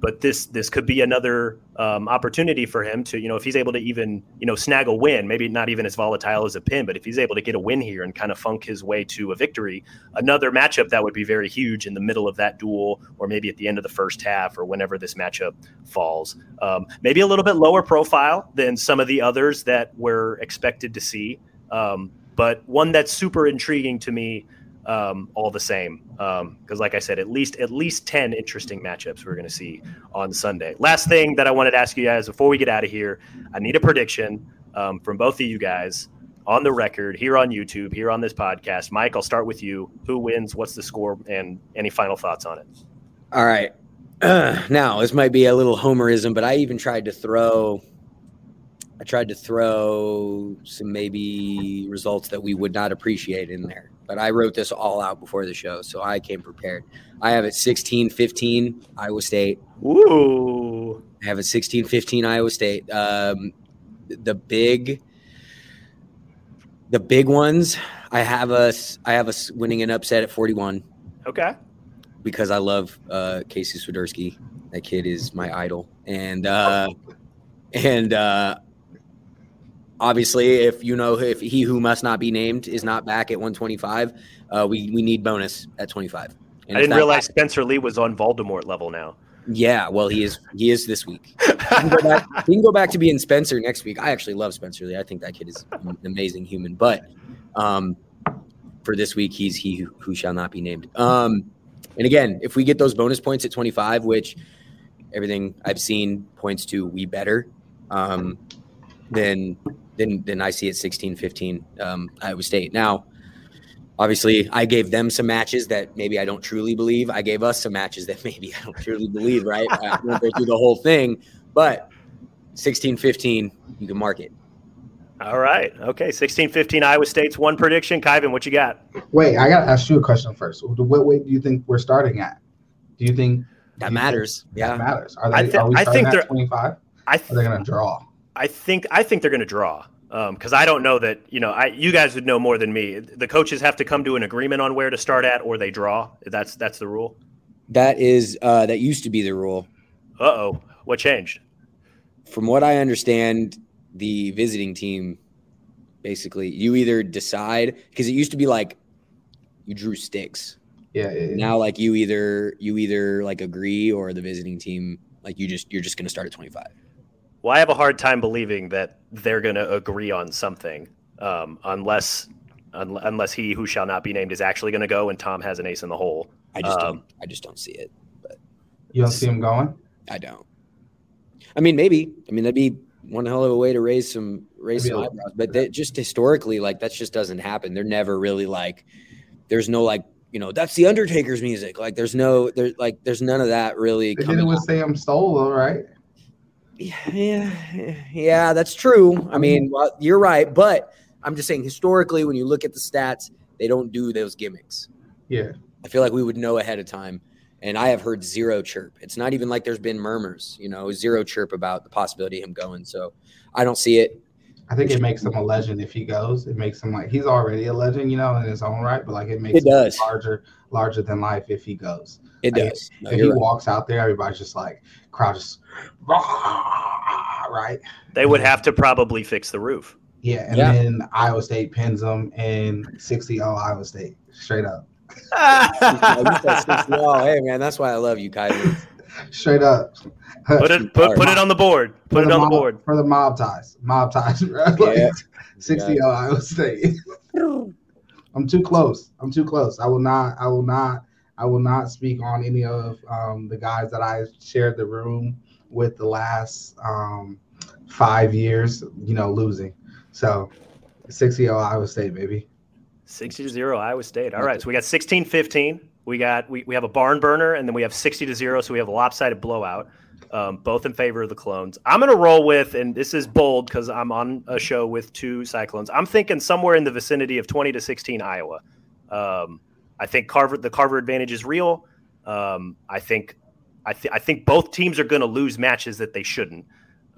but 0.00 0.20
this 0.20 0.46
this 0.46 0.68
could 0.68 0.86
be 0.86 1.00
another 1.00 1.58
um, 1.76 2.08
opportunity 2.08 2.66
for 2.66 2.82
him 2.82 3.02
to 3.04 3.18
you 3.18 3.28
know 3.28 3.36
if 3.36 3.44
he's 3.44 3.56
able 3.56 3.72
to 3.72 3.78
even 3.78 4.22
you 4.38 4.46
know 4.46 4.54
snag 4.54 4.88
a 4.88 4.94
win 4.94 5.26
maybe 5.26 5.48
not 5.48 5.68
even 5.68 5.86
as 5.86 5.94
volatile 5.94 6.44
as 6.44 6.54
a 6.54 6.60
pin 6.60 6.84
but 6.86 6.96
if 6.96 7.04
he's 7.04 7.18
able 7.18 7.34
to 7.34 7.40
get 7.40 7.54
a 7.54 7.58
win 7.58 7.80
here 7.80 8.02
and 8.02 8.14
kind 8.14 8.30
of 8.30 8.38
funk 8.38 8.64
his 8.64 8.84
way 8.84 9.04
to 9.04 9.32
a 9.32 9.34
victory 9.34 9.82
another 10.14 10.50
matchup 10.50 10.88
that 10.88 11.02
would 11.02 11.14
be 11.14 11.24
very 11.24 11.48
huge 11.48 11.86
in 11.86 11.94
the 11.94 12.00
middle 12.00 12.28
of 12.28 12.36
that 12.36 12.58
duel 12.58 13.00
or 13.18 13.26
maybe 13.26 13.48
at 13.48 13.56
the 13.56 13.66
end 13.66 13.78
of 13.78 13.82
the 13.82 13.88
first 13.88 14.22
half 14.22 14.58
or 14.58 14.64
whenever 14.64 14.98
this 14.98 15.14
matchup 15.14 15.54
falls. 15.84 16.36
Um, 16.62 16.86
maybe 17.02 17.20
a 17.20 17.26
little 17.26 17.44
bit 17.44 17.56
lower 17.56 17.82
profile 17.82 18.50
than 18.54 18.76
some 18.76 19.00
of 19.00 19.08
the 19.08 19.20
others 19.20 19.64
that 19.64 19.92
we're 19.96 20.34
expected 20.34 20.94
to 20.94 21.00
see. 21.00 21.38
Um, 21.70 22.10
but 22.36 22.66
one 22.68 22.92
that's 22.92 23.12
super 23.12 23.46
intriguing 23.46 23.98
to 24.00 24.12
me 24.12 24.44
um, 24.86 25.28
all 25.34 25.50
the 25.50 25.60
same. 25.60 26.02
Because, 26.16 26.80
like 26.80 26.94
I 26.94 26.98
said, 26.98 27.18
at 27.18 27.30
least 27.30 27.56
at 27.56 27.70
least 27.70 28.06
ten 28.06 28.32
interesting 28.32 28.80
matchups 28.80 29.26
we're 29.26 29.34
going 29.34 29.46
to 29.46 29.54
see 29.54 29.82
on 30.14 30.32
Sunday. 30.32 30.74
Last 30.78 31.08
thing 31.08 31.36
that 31.36 31.46
I 31.46 31.50
wanted 31.50 31.72
to 31.72 31.78
ask 31.78 31.96
you 31.96 32.04
guys 32.04 32.26
before 32.26 32.48
we 32.48 32.58
get 32.58 32.68
out 32.68 32.84
of 32.84 32.90
here, 32.90 33.18
I 33.52 33.58
need 33.58 33.76
a 33.76 33.80
prediction 33.80 34.46
um, 34.74 35.00
from 35.00 35.16
both 35.16 35.34
of 35.34 35.42
you 35.42 35.58
guys 35.58 36.08
on 36.46 36.62
the 36.62 36.72
record 36.72 37.16
here 37.16 37.36
on 37.36 37.50
YouTube, 37.50 37.92
here 37.92 38.10
on 38.10 38.20
this 38.20 38.32
podcast. 38.32 38.92
Mike, 38.92 39.16
I'll 39.16 39.22
start 39.22 39.46
with 39.46 39.62
you. 39.62 39.90
Who 40.06 40.18
wins? 40.18 40.54
What's 40.54 40.74
the 40.74 40.82
score? 40.82 41.18
And 41.28 41.58
any 41.74 41.90
final 41.90 42.16
thoughts 42.16 42.44
on 42.44 42.58
it? 42.58 42.66
All 43.32 43.44
right. 43.44 43.72
now, 44.22 45.00
this 45.00 45.12
might 45.12 45.32
be 45.32 45.46
a 45.46 45.54
little 45.54 45.76
homerism, 45.76 46.34
but 46.34 46.44
I 46.44 46.56
even 46.56 46.78
tried 46.78 47.04
to 47.06 47.12
throw 47.12 47.82
I 49.00 49.04
tried 49.04 49.28
to 49.28 49.34
throw 49.34 50.56
some 50.64 50.90
maybe 50.90 51.86
results 51.88 52.28
that 52.28 52.42
we 52.42 52.54
would 52.54 52.72
not 52.72 52.92
appreciate 52.92 53.50
in 53.50 53.62
there. 53.62 53.90
But 54.06 54.18
I 54.18 54.30
wrote 54.30 54.54
this 54.54 54.72
all 54.72 55.00
out 55.00 55.20
before 55.20 55.44
the 55.44 55.52
show, 55.52 55.82
so 55.82 56.02
I 56.02 56.20
came 56.20 56.40
prepared. 56.40 56.84
I 57.20 57.30
have 57.32 57.44
it 57.44 57.54
16 57.54 58.10
15 58.10 58.86
Iowa 58.96 59.20
State. 59.20 59.60
Ooh. 59.84 61.02
I 61.22 61.26
have 61.26 61.38
it 61.38 61.42
16 61.44 61.84
15 61.86 62.24
Iowa 62.24 62.50
State. 62.50 62.90
Um, 62.90 63.52
the 64.08 64.34
big 64.34 65.02
the 66.90 67.00
big 67.00 67.28
ones, 67.28 67.76
I 68.12 68.20
have 68.20 68.50
us 68.52 68.98
I 69.04 69.12
have 69.14 69.28
us 69.28 69.50
winning 69.50 69.82
an 69.82 69.90
upset 69.90 70.22
at 70.22 70.30
41 70.30 70.82
Okay. 71.26 71.54
because 72.22 72.50
I 72.52 72.58
love 72.58 72.98
uh, 73.10 73.42
Casey 73.48 73.78
Swiderski. 73.78 74.38
That 74.70 74.82
kid 74.82 75.06
is 75.06 75.34
my 75.34 75.56
idol, 75.56 75.88
and 76.06 76.46
uh, 76.46 76.88
and 77.72 78.12
uh, 78.12 78.56
obviously, 80.00 80.64
if 80.64 80.82
you 80.84 80.96
know 80.96 81.18
if 81.18 81.40
he 81.40 81.62
who 81.62 81.80
must 81.80 82.02
not 82.02 82.20
be 82.20 82.30
named 82.30 82.68
is 82.68 82.84
not 82.84 83.04
back 83.04 83.30
at 83.30 83.38
125, 83.38 84.12
uh, 84.50 84.66
we 84.68 84.90
we 84.90 85.02
need 85.02 85.22
bonus 85.22 85.66
at 85.78 85.88
25. 85.88 86.34
And 86.68 86.76
I 86.76 86.80
didn't 86.80 86.96
realize 86.96 87.26
Spencer 87.26 87.64
Lee 87.64 87.78
was 87.78 87.98
on 87.98 88.16
Voldemort 88.16 88.64
level 88.64 88.90
now. 88.90 89.16
Yeah, 89.48 89.88
well, 89.88 90.08
he 90.08 90.24
is 90.24 90.40
he 90.54 90.70
is 90.70 90.86
this 90.86 91.06
week. 91.06 91.34
He 91.40 91.52
can, 91.52 91.88
go 91.88 91.98
back, 91.98 92.26
he 92.46 92.54
can 92.54 92.62
go 92.62 92.72
back 92.72 92.90
to 92.90 92.98
being 92.98 93.18
Spencer 93.18 93.60
next 93.60 93.84
week. 93.84 94.00
I 94.00 94.10
actually 94.10 94.34
love 94.34 94.54
Spencer 94.54 94.86
Lee. 94.86 94.96
I 94.96 95.02
think 95.02 95.20
that 95.20 95.34
kid 95.34 95.48
is 95.48 95.64
an 95.72 95.96
amazing 96.04 96.44
human. 96.44 96.74
But 96.74 97.04
um, 97.54 97.96
for 98.82 98.96
this 98.96 99.14
week, 99.14 99.32
he's 99.32 99.56
he 99.56 99.76
who, 99.76 99.94
who 99.98 100.14
shall 100.14 100.32
not 100.32 100.50
be 100.50 100.60
named. 100.60 100.88
Um, 100.96 101.50
and 101.96 102.06
again, 102.06 102.40
if 102.42 102.56
we 102.56 102.64
get 102.64 102.78
those 102.78 102.94
bonus 102.94 103.20
points 103.20 103.44
at 103.44 103.52
25, 103.52 104.04
which 104.04 104.36
everything 105.14 105.54
I've 105.64 105.80
seen 105.80 106.26
points 106.36 106.66
to 106.66 106.86
we 106.86 107.06
better, 107.06 107.46
um, 107.90 108.38
then 109.10 109.56
then 109.96 110.22
then 110.26 110.40
I 110.40 110.50
see 110.50 110.68
it 110.68 110.76
16 110.76 111.16
15 111.16 111.64
um, 111.80 112.10
Iowa 112.22 112.42
State. 112.42 112.72
Now, 112.72 113.04
obviously, 113.98 114.48
I 114.52 114.64
gave 114.64 114.90
them 114.90 115.10
some 115.10 115.26
matches 115.26 115.66
that 115.68 115.96
maybe 115.96 116.18
I 116.18 116.24
don't 116.24 116.42
truly 116.42 116.74
believe. 116.74 117.10
I 117.10 117.22
gave 117.22 117.42
us 117.42 117.60
some 117.62 117.72
matches 117.72 118.06
that 118.06 118.24
maybe 118.24 118.54
I 118.54 118.64
don't 118.64 118.76
truly 118.76 119.08
believe, 119.08 119.44
right? 119.44 119.66
I 119.70 119.98
won't 120.04 120.20
go 120.20 120.30
through 120.36 120.46
the 120.46 120.56
whole 120.56 120.76
thing, 120.76 121.22
but 121.54 121.90
16 122.54 122.96
15, 122.96 123.50
you 123.80 123.86
can 123.86 123.96
mark 123.96 124.20
it. 124.20 124.32
All 125.20 125.38
right. 125.38 125.72
Okay. 125.80 126.10
16 126.10 126.50
15 126.50 126.82
Iowa 126.82 127.06
State's 127.06 127.38
one 127.38 127.56
prediction. 127.56 128.00
Kyven, 128.02 128.32
what 128.32 128.44
you 128.44 128.52
got? 128.52 128.82
Wait, 129.12 129.38
I 129.38 129.48
gotta 129.48 129.66
ask 129.70 129.88
you 129.88 129.98
a 129.98 130.02
question 130.02 130.34
first. 130.34 130.62
What 130.66 131.06
weight 131.06 131.24
do 131.24 131.30
you 131.30 131.40
think 131.40 131.64
we're 131.66 131.78
starting 131.78 132.20
at? 132.20 132.38
Do 132.98 133.06
you 133.06 133.14
think 133.16 133.44
That 133.78 133.92
matters. 133.94 134.42
think 134.42 134.54
that 134.56 134.60
Yeah. 134.72 134.76
matters? 134.76 135.16
Are 135.16 135.32
I 135.34 135.42
they? 135.42 135.56
Are 135.56 135.68
we 135.70 135.74
I 135.76 135.82
starting 135.82 136.04
think 136.04 136.08
at 136.08 136.12
they're- 136.12 136.22
twenty 136.26 136.46
five? 136.48 136.76
I 137.06 137.14
Are 137.14 137.34
they 137.34 137.44
gonna 137.44 137.64
draw? 137.64 138.00
I 138.36 138.46
think 138.46 138.86
I 138.90 139.02
think 139.02 139.22
they're 139.22 139.30
going 139.30 139.40
to 139.40 139.46
draw 139.46 139.86
because 140.08 140.52
I 140.52 140.64
don't 140.64 140.82
know 140.82 140.98
that 140.98 141.20
you 141.28 141.40
know 141.40 141.50
I 141.50 141.66
you 141.66 141.92
guys 141.92 142.14
would 142.14 142.26
know 142.26 142.38
more 142.38 142.58
than 142.58 142.72
me. 142.72 142.98
The 142.98 143.28
coaches 143.28 143.60
have 143.60 143.76
to 143.76 143.84
come 143.84 144.04
to 144.04 144.16
an 144.16 144.22
agreement 144.22 144.62
on 144.62 144.74
where 144.74 144.90
to 144.90 144.98
start 144.98 145.24
at, 145.24 145.40
or 145.42 145.58
they 145.58 145.70
draw. 145.70 146.10
That's 146.24 146.56
that's 146.56 146.78
the 146.78 146.88
rule. 146.88 147.16
That 147.70 147.98
is, 147.98 148.38
uh, 148.42 148.66
that 148.66 148.78
used 148.78 149.04
to 149.04 149.10
be 149.10 149.22
the 149.22 149.34
rule. 149.34 149.66
Uh 150.20 150.24
oh, 150.24 150.62
what 150.84 150.98
changed? 150.98 151.40
From 152.30 152.46
what 152.46 152.62
I 152.62 152.78
understand, 152.78 153.58
the 153.94 154.30
visiting 154.32 154.74
team 154.74 155.18
basically, 156.02 156.48
you 156.48 156.76
either 156.76 157.02
decide, 157.02 157.76
because 157.90 158.06
it 158.06 158.12
used 158.12 158.30
to 158.30 158.36
be 158.36 158.46
like 158.46 158.76
you 159.64 159.74
drew 159.74 159.96
sticks. 159.96 160.58
Yeah, 160.92 161.10
yeah, 161.10 161.24
yeah. 161.24 161.36
Now, 161.36 161.58
like 161.58 161.78
you 161.78 161.94
either, 161.96 162.54
you 162.58 162.78
either 162.78 163.24
like 163.24 163.40
agree 163.40 163.90
or 163.90 164.12
the 164.12 164.22
visiting 164.22 164.58
team, 164.58 164.98
like 165.24 165.38
you 165.38 165.48
just, 165.48 165.72
you're 165.72 165.82
just 165.82 165.96
going 165.96 166.06
to 166.06 166.10
start 166.10 166.26
at 166.26 166.32
25. 166.32 166.64
Well, 167.46 167.54
I 167.54 167.60
have 167.60 167.68
a 167.68 167.74
hard 167.74 167.96
time 167.96 168.20
believing 168.20 168.70
that 168.70 168.98
they're 169.12 169.40
going 169.40 169.54
to 169.54 169.72
agree 169.72 170.10
on 170.10 170.32
something 170.32 170.88
um, 171.20 171.60
unless 171.62 172.26
un- 172.74 172.98
unless 173.04 173.32
he 173.32 173.52
who 173.52 173.68
shall 173.68 173.86
not 173.86 174.02
be 174.02 174.12
named 174.12 174.32
is 174.32 174.40
actually 174.40 174.72
going 174.72 174.80
to 174.80 174.88
go 174.88 175.10
and 175.10 175.16
Tom 175.16 175.40
has 175.42 175.60
an 175.60 175.66
ace 175.66 175.84
in 175.84 175.88
the 175.88 175.96
hole. 175.96 176.28
I 176.56 176.62
just 176.62 176.76
Um, 176.80 176.96
don't, 176.96 177.04
I 177.22 177.26
just 177.26 177.44
don't 177.44 177.56
see 177.56 177.70
it. 177.70 177.92
you 178.90 179.00
don't 179.00 179.12
see 179.12 179.26
him 179.26 179.38
going. 179.38 179.72
I 180.10 180.18
don't. 180.18 180.44
I 181.56 181.60
mean, 181.60 181.76
maybe. 181.76 182.10
I 182.28 182.32
mean, 182.32 182.42
that'd 182.42 182.56
be 182.56 182.76
one 183.02 183.26
hell 183.26 183.44
of 183.44 183.52
a 183.52 183.56
way 183.56 183.72
to 183.72 183.80
raise 183.80 184.12
some 184.12 184.42
raise 184.58 184.82
Maybe 184.82 184.94
some 184.94 185.04
eyebrows. 185.04 185.32
But 185.36 185.52
that 185.52 185.70
just 185.70 185.94
historically, 185.94 186.58
like 186.58 186.80
that 186.80 186.92
just 186.92 187.12
doesn't 187.12 187.38
happen. 187.38 187.74
They're 187.74 187.84
never 187.84 188.18
really 188.18 188.46
like. 188.46 188.84
There's 189.46 189.68
no 189.68 189.84
like 189.84 190.02
you 190.32 190.40
know, 190.40 190.50
that's 190.50 190.74
the 190.74 190.86
Undertaker's 190.86 191.42
music. 191.42 191.78
Like 191.78 191.94
there's 191.94 192.16
no 192.16 192.50
there's 192.50 192.76
like 192.76 193.04
there's 193.04 193.22
none 193.22 193.40
of 193.40 193.46
that 193.46 193.78
really. 193.78 194.16
They 194.16 194.22
did 194.22 194.26
coming 194.26 194.40
it 194.40 194.48
with 194.48 194.58
out. 194.58 194.64
Sam 194.64 194.96
Stoll, 194.96 195.34
though, 195.34 195.52
right? 195.52 195.84
Yeah, 196.78 197.50
yeah, 198.12 198.52
that's 198.52 198.74
true. 198.74 199.28
I 199.32 199.38
mean, 199.38 199.64
mm-hmm. 199.64 199.72
well, 199.72 199.96
you're 199.98 200.18
right, 200.18 200.52
but 200.52 200.92
I'm 201.22 201.34
just 201.34 201.48
saying 201.48 201.64
historically, 201.64 202.24
when 202.24 202.36
you 202.36 202.46
look 202.46 202.64
at 202.64 202.72
the 202.72 202.80
stats, 202.80 203.30
they 203.58 203.68
don't 203.68 203.90
do 203.90 204.12
those 204.12 204.34
gimmicks. 204.34 204.88
Yeah. 205.28 205.52
I 205.84 205.88
feel 205.88 206.02
like 206.02 206.12
we 206.12 206.22
would 206.22 206.36
know 206.36 206.58
ahead 206.58 206.78
of 206.78 206.86
time. 206.86 207.20
And 207.62 207.78
I 207.78 207.88
have 207.88 208.02
heard 208.02 208.22
zero 208.22 208.60
chirp. 208.60 208.98
It's 209.00 209.16
not 209.16 209.32
even 209.32 209.48
like 209.48 209.64
there's 209.64 209.78
been 209.78 209.98
murmurs, 209.98 210.56
you 210.60 210.68
know, 210.68 210.92
zero 210.92 211.24
chirp 211.24 211.52
about 211.52 211.84
the 211.84 211.90
possibility 211.90 212.38
of 212.40 212.44
him 212.48 212.52
going. 212.52 212.84
So 212.84 213.12
I 213.54 213.64
don't 213.64 213.78
see 213.78 213.98
it. 213.98 214.20
I 214.68 214.74
think 214.74 214.90
it 214.90 215.00
makes 215.00 215.24
him 215.24 215.34
a 215.34 215.42
legend 215.42 215.80
if 215.80 215.92
he 215.92 216.04
goes. 216.04 216.46
It 216.46 216.56
makes 216.56 216.82
him 216.82 216.92
like 216.92 217.08
he's 217.08 217.24
already 217.24 217.66
a 217.66 217.72
legend, 217.72 218.10
you 218.10 218.18
know, 218.18 218.36
in 218.36 218.42
his 218.42 218.62
own 218.62 218.82
right. 218.82 219.04
But 219.04 219.12
like 219.12 219.28
it 219.28 219.40
makes 219.40 219.58
It 219.58 219.64
does. 219.64 219.94
him 219.94 220.00
larger, 220.06 220.44
larger 220.70 221.02
than 221.02 221.20
life 221.20 221.44
if 221.48 221.64
he 221.64 221.74
goes. 221.74 222.20
It 222.42 222.52
Like, 222.54 222.70
does. 222.70 222.90
No, 223.00 223.10
if 223.10 223.16
he 223.16 223.22
right. 223.22 223.38
walks 223.38 223.68
out 223.68 223.88
there, 223.88 224.00
everybody's 224.00 224.38
just 224.38 224.54
like 224.54 224.82
crowd 225.16 225.34
just 225.34 225.60
right. 226.08 227.78
They 228.14 228.26
would 228.26 228.40
have 228.40 228.62
to 228.62 228.72
probably 228.72 229.22
fix 229.24 229.50
the 229.50 229.60
roof. 229.60 229.96
Yeah, 230.22 230.46
and 230.48 230.56
Yeah. 230.56 230.72
then 230.72 231.00
Iowa 231.12 231.42
State 231.42 231.72
pins 231.72 232.00
them 232.00 232.32
and 232.36 232.86
60 232.98 233.36
0 233.38 233.54
Iowa 233.54 233.84
State. 233.84 234.16
Straight 234.32 234.64
up. 234.64 234.86
You 235.12 235.18
said 236.42 236.60
60. 236.60 236.92
Hey 236.92 237.40
man, 237.40 237.60
that's 237.60 237.78
why 237.78 237.92
I 237.92 237.96
love 237.96 238.18
you, 238.18 238.30
Kylie. 238.30 238.76
Straight 239.30 239.62
up. 239.62 239.94
Put 240.46 240.70
it 240.70 240.92
put, 240.92 241.16
put 241.16 241.28
it 241.28 241.38
on 241.38 241.48
the 241.48 241.54
board. 241.54 241.94
For 242.08 242.16
Put 242.16 242.24
it 242.24 242.32
on 242.32 242.40
the 242.40 242.46
mob- 242.46 242.50
board. 242.50 242.78
For 242.84 242.96
the 242.96 243.04
mob 243.04 243.36
ties. 243.38 243.78
Mob 243.82 244.12
ties, 244.12 244.44
right? 244.48 244.78
Like, 244.78 244.98
Yeah. 244.98 245.10
60 245.58 245.94
0 245.94 246.08
Iowa 246.08 246.40
State. 246.40 246.96
I'm 248.34 248.46
too 248.46 248.60
close. 248.62 249.10
I'm 249.20 249.30
too 249.30 249.44
close. 249.44 249.78
I 249.78 249.86
will 249.86 249.98
not, 249.98 250.36
I 250.38 250.46
will 250.48 250.62
not, 250.62 251.04
I 251.38 251.44
will 251.44 251.60
not 251.60 251.90
speak 251.90 252.22
on 252.22 252.44
any 252.44 252.64
of 252.64 252.98
um, 253.08 253.48
the 253.48 253.56
guys 253.58 253.90
that 253.90 254.00
I 254.00 254.24
shared 254.40 254.76
the 254.76 254.86
room 254.86 255.38
with 255.70 255.96
the 255.96 256.06
last 256.06 256.76
um, 256.82 257.38
five 257.88 258.34
years, 258.34 258.82
you 259.02 259.14
know, 259.14 259.30
losing. 259.30 259.74
So 260.12 260.50
60 261.08 261.44
0 261.44 261.58
Iowa 261.58 261.86
State, 261.86 262.14
baby. 262.14 262.48
60 263.04 263.44
to 263.44 263.48
0 263.48 263.78
Iowa 263.78 264.02
State. 264.02 264.34
All 264.34 264.42
right. 264.42 264.60
So 264.60 264.66
we 264.66 264.72
got 264.72 264.84
16 264.84 265.24
15. 265.24 265.80
We 266.06 266.18
got 266.18 266.48
we, 266.48 266.64
we 266.66 266.74
have 266.74 266.84
a 266.84 266.88
barn 266.88 267.20
burner 267.20 267.54
and 267.54 267.68
then 267.68 267.74
we 267.74 267.82
have 267.82 267.94
60 267.94 268.26
to 268.26 268.34
0. 268.34 268.60
So 268.60 268.72
we 268.72 268.78
have 268.78 268.88
a 268.88 268.92
lopsided 268.92 269.40
blowout. 269.40 269.88
Um, 270.32 270.56
both 270.56 270.86
in 270.86 270.92
favor 270.92 271.22
of 271.22 271.28
the 271.28 271.36
clones. 271.36 271.78
I'm 271.86 272.00
going 272.00 272.10
to 272.10 272.16
roll 272.16 272.44
with, 272.44 272.74
and 272.74 272.94
this 272.94 273.14
is 273.14 273.28
bold 273.28 273.66
because 273.66 273.88
I'm 273.88 274.10
on 274.10 274.42
a 274.48 274.58
show 274.58 274.86
with 274.86 275.12
two 275.12 275.44
Cyclones. 275.44 275.88
I'm 275.90 276.06
thinking 276.06 276.40
somewhere 276.40 276.74
in 276.74 276.84
the 276.84 276.90
vicinity 276.90 277.38
of 277.38 277.46
20 277.46 277.70
to 277.72 277.80
16 277.80 278.22
Iowa. 278.22 278.60
Um, 279.10 279.60
I 279.98 280.06
think 280.06 280.28
Carver 280.28 280.56
the 280.56 280.70
Carver 280.70 280.98
advantage 280.98 281.32
is 281.32 281.44
real. 281.44 281.86
Um, 282.24 282.76
I 282.88 283.00
think 283.00 283.36
I, 283.84 283.92
th- 283.92 284.12
I 284.12 284.18
think 284.18 284.46
both 284.46 284.72
teams 284.72 284.98
are 284.98 285.04
going 285.04 285.20
to 285.20 285.26
lose 285.26 285.58
matches 285.58 285.98
that 285.98 286.12
they 286.12 286.22
shouldn't. 286.22 286.66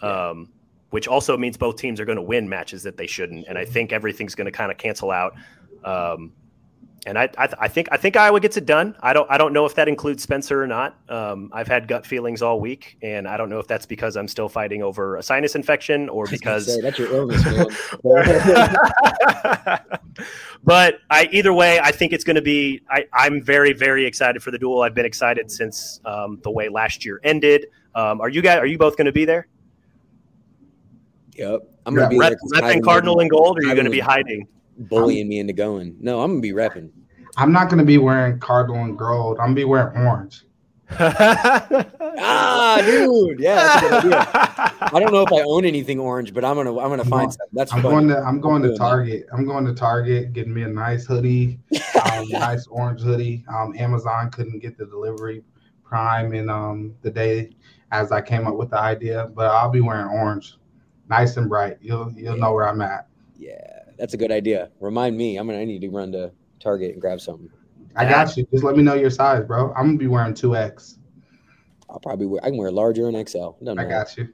Um, 0.03 0.51
which 0.91 1.07
also 1.07 1.37
means 1.37 1.57
both 1.57 1.77
teams 1.77 2.01
are 2.01 2.05
going 2.05 2.17
to 2.17 2.23
win 2.23 2.49
matches 2.49 2.83
that 2.83 2.97
they 2.97 3.07
shouldn't. 3.07 3.47
And 3.47 3.59
I 3.59 3.65
think 3.65 3.93
everything's 3.93 4.35
going 4.35 4.47
to 4.47 4.51
kind 4.53 4.73
of 4.73 4.79
cancel 4.79 5.11
out. 5.11 5.35
Um, 5.85 6.33
and 7.09 7.19
I, 7.19 7.31
I, 7.39 7.49
I 7.61 7.69
think 7.69 7.89
I 7.91 7.97
think 7.97 8.17
Iowa 8.17 8.39
gets 8.39 8.59
it 8.59 8.67
done. 8.67 8.95
I 9.01 9.15
don't 9.15 9.31
I 9.31 9.39
don't 9.39 9.55
know 9.55 9.65
if 9.65 9.75
that 9.77 9.89
includes 9.89 10.23
Spencer 10.23 10.63
or 10.63 10.67
not. 10.67 10.99
Um, 11.09 11.51
I've 11.55 11.67
had 11.67 11.89
gut 11.89 12.05
feelings 12.05 12.43
all 12.43 12.61
week, 12.61 12.99
and 13.01 13.27
I 13.27 13.39
don't 13.39 13.49
know 13.49 13.59
if 13.59 13.67
that's 13.67 13.87
because 13.87 14.15
I'm 14.17 14.29
still 14.29 14.49
fighting 14.49 14.83
over 14.83 15.17
a 15.17 15.23
sinus 15.23 15.55
infection 15.55 16.11
or 16.11 16.27
because 16.27 16.67
Say, 16.67 16.83
that's 16.83 16.99
your 16.99 17.11
illness, 17.11 17.43
but 20.65 20.99
I 21.11 21.29
either 21.33 21.55
way, 21.55 21.81
I 21.81 21.93
think 21.93 22.13
it's 22.13 22.25
going 22.25 22.37
to 22.37 22.43
be. 22.43 22.83
I, 22.91 23.07
I'm 23.15 23.41
very 23.43 23.73
very 23.73 24.05
excited 24.05 24.43
for 24.43 24.51
the 24.51 24.59
duel. 24.59 24.83
I've 24.83 24.95
been 24.95 25.07
excited 25.07 25.51
since 25.51 26.01
um, 26.05 26.41
the 26.43 26.51
way 26.51 26.69
last 26.69 27.07
year 27.07 27.21
ended. 27.25 27.69
Um, 27.95 28.21
are 28.21 28.29
you 28.29 28.43
guys? 28.43 28.59
Are 28.59 28.67
you 28.67 28.77
both 28.77 28.99
going 28.99 29.07
to 29.07 29.13
be 29.13 29.25
there? 29.25 29.49
yep. 31.33 31.63
I'm 31.87 31.95
gonna 31.95 32.09
be 32.11 32.19
Rep, 32.19 32.31
there 32.31 32.39
'cause 32.39 32.53
repping 32.53 32.81
Kylie 32.81 32.85
Cardinal 32.85 33.21
and 33.21 33.31
gold, 33.31 33.59
or 33.59 33.63
are 33.63 33.65
you 33.65 33.75
going 33.75 33.87
to 33.87 33.91
be 33.91 34.01
hiding? 34.01 34.47
Bullying 34.79 35.29
me 35.29 35.39
into 35.39 35.53
going. 35.53 35.97
No, 36.01 36.21
I'm 36.23 36.31
gonna 36.33 36.41
be 36.41 36.53
repping. 36.53 36.91
I'm 37.37 37.53
not 37.53 37.69
going 37.69 37.79
to 37.79 37.85
be 37.85 37.99
wearing 37.99 38.41
cardinal 38.41 38.83
and 38.83 38.99
gold. 38.99 39.39
I'm 39.39 39.55
going 39.55 39.57
to 39.57 39.61
be 39.61 39.65
wearing 39.65 39.97
orange. 40.05 40.43
Ah, 42.21 42.83
dude. 42.85 43.39
Yeah, 43.39 43.55
that's 43.55 44.05
a 44.05 44.09
good 44.09 44.13
idea. 44.15 44.29
I 44.81 44.99
don't 45.01 45.13
know 45.13 45.23
if 45.23 45.33
I 45.33 45.43
own 45.47 45.65
anything 45.65 46.01
orange, 46.01 46.35
but 46.35 46.45
I'm 46.45 46.57
gonna 46.57 46.71
I'm 46.79 46.89
gonna 46.89 47.03
I'm 47.03 47.09
find 47.09 47.11
going- 47.27 47.31
something. 47.31 47.49
That's 47.53 47.73
I'm 47.73 47.83
funny. 47.83 47.95
going 47.95 48.09
to 48.09 48.19
I'm 48.21 48.41
going 48.41 48.63
to. 48.63 48.77
Target. 48.77 49.27
I'm 49.33 49.45
going 49.45 49.65
to 49.67 49.75
Target, 49.75 50.33
getting 50.33 50.53
me 50.53 50.63
a 50.63 50.69
nice 50.69 51.07
hoodie, 51.07 51.59
um, 52.11 52.29
nice 52.31 52.67
orange 52.67 53.03
hoodie. 53.03 53.45
Um, 53.49 53.75
Amazon 53.79 54.31
couldn't 54.31 54.59
get 54.61 54.77
the 54.77 54.87
delivery 54.87 55.45
prime 55.85 56.35
in 56.35 56.49
um, 56.51 56.95
the 57.03 57.11
day 57.11 57.51
as 57.93 58.11
I 58.13 58.21
came 58.21 58.47
up 58.47 58.57
with 58.57 58.71
the 58.71 58.79
idea, 58.81 59.31
but 59.35 59.47
I'll 59.51 59.71
be 59.71 59.81
wearing 59.81 60.09
orange, 60.09 60.57
nice 61.09 61.37
and 61.37 61.49
bright. 61.49 61.77
You'll 61.81 62.13
you'll 62.17 62.37
know 62.37 62.53
where 62.53 62.69
I'm 62.69 62.81
at. 62.81 63.07
Yeah, 63.39 63.83
that's 63.99 64.15
a 64.15 64.17
good 64.17 64.33
idea. 64.33 64.71
Remind 64.81 65.17
me. 65.17 65.37
I'm 65.37 65.47
gonna 65.47 65.59
I 65.59 65.65
need 65.65 65.81
to 65.81 65.89
run 65.91 66.13
to 66.13 66.33
Target 66.61 66.93
and 66.93 67.01
grab 67.01 67.21
something. 67.21 67.51
I 67.97 68.09
got 68.09 68.37
you. 68.37 68.47
Just 68.53 68.65
let 68.65 68.77
me 68.77 68.83
know 68.83 68.95
your 68.95 69.11
size, 69.11 69.45
bro. 69.45 69.73
I'm 69.75 69.87
gonna 69.87 69.99
be 69.99 70.07
wearing 70.07 70.35
two 70.35 70.57
X. 70.57 70.99
I'll 71.91 72.01
probably 72.01 72.27
wear 72.27 72.41
I 72.45 72.49
can 72.49 72.57
wear 72.57 72.71
larger 72.71 73.09
and 73.09 73.29
XL. 73.29 73.51
Doesn't 73.51 73.69
I 73.69 73.75
matter. 73.75 73.89
got 73.89 74.17
you. 74.17 74.29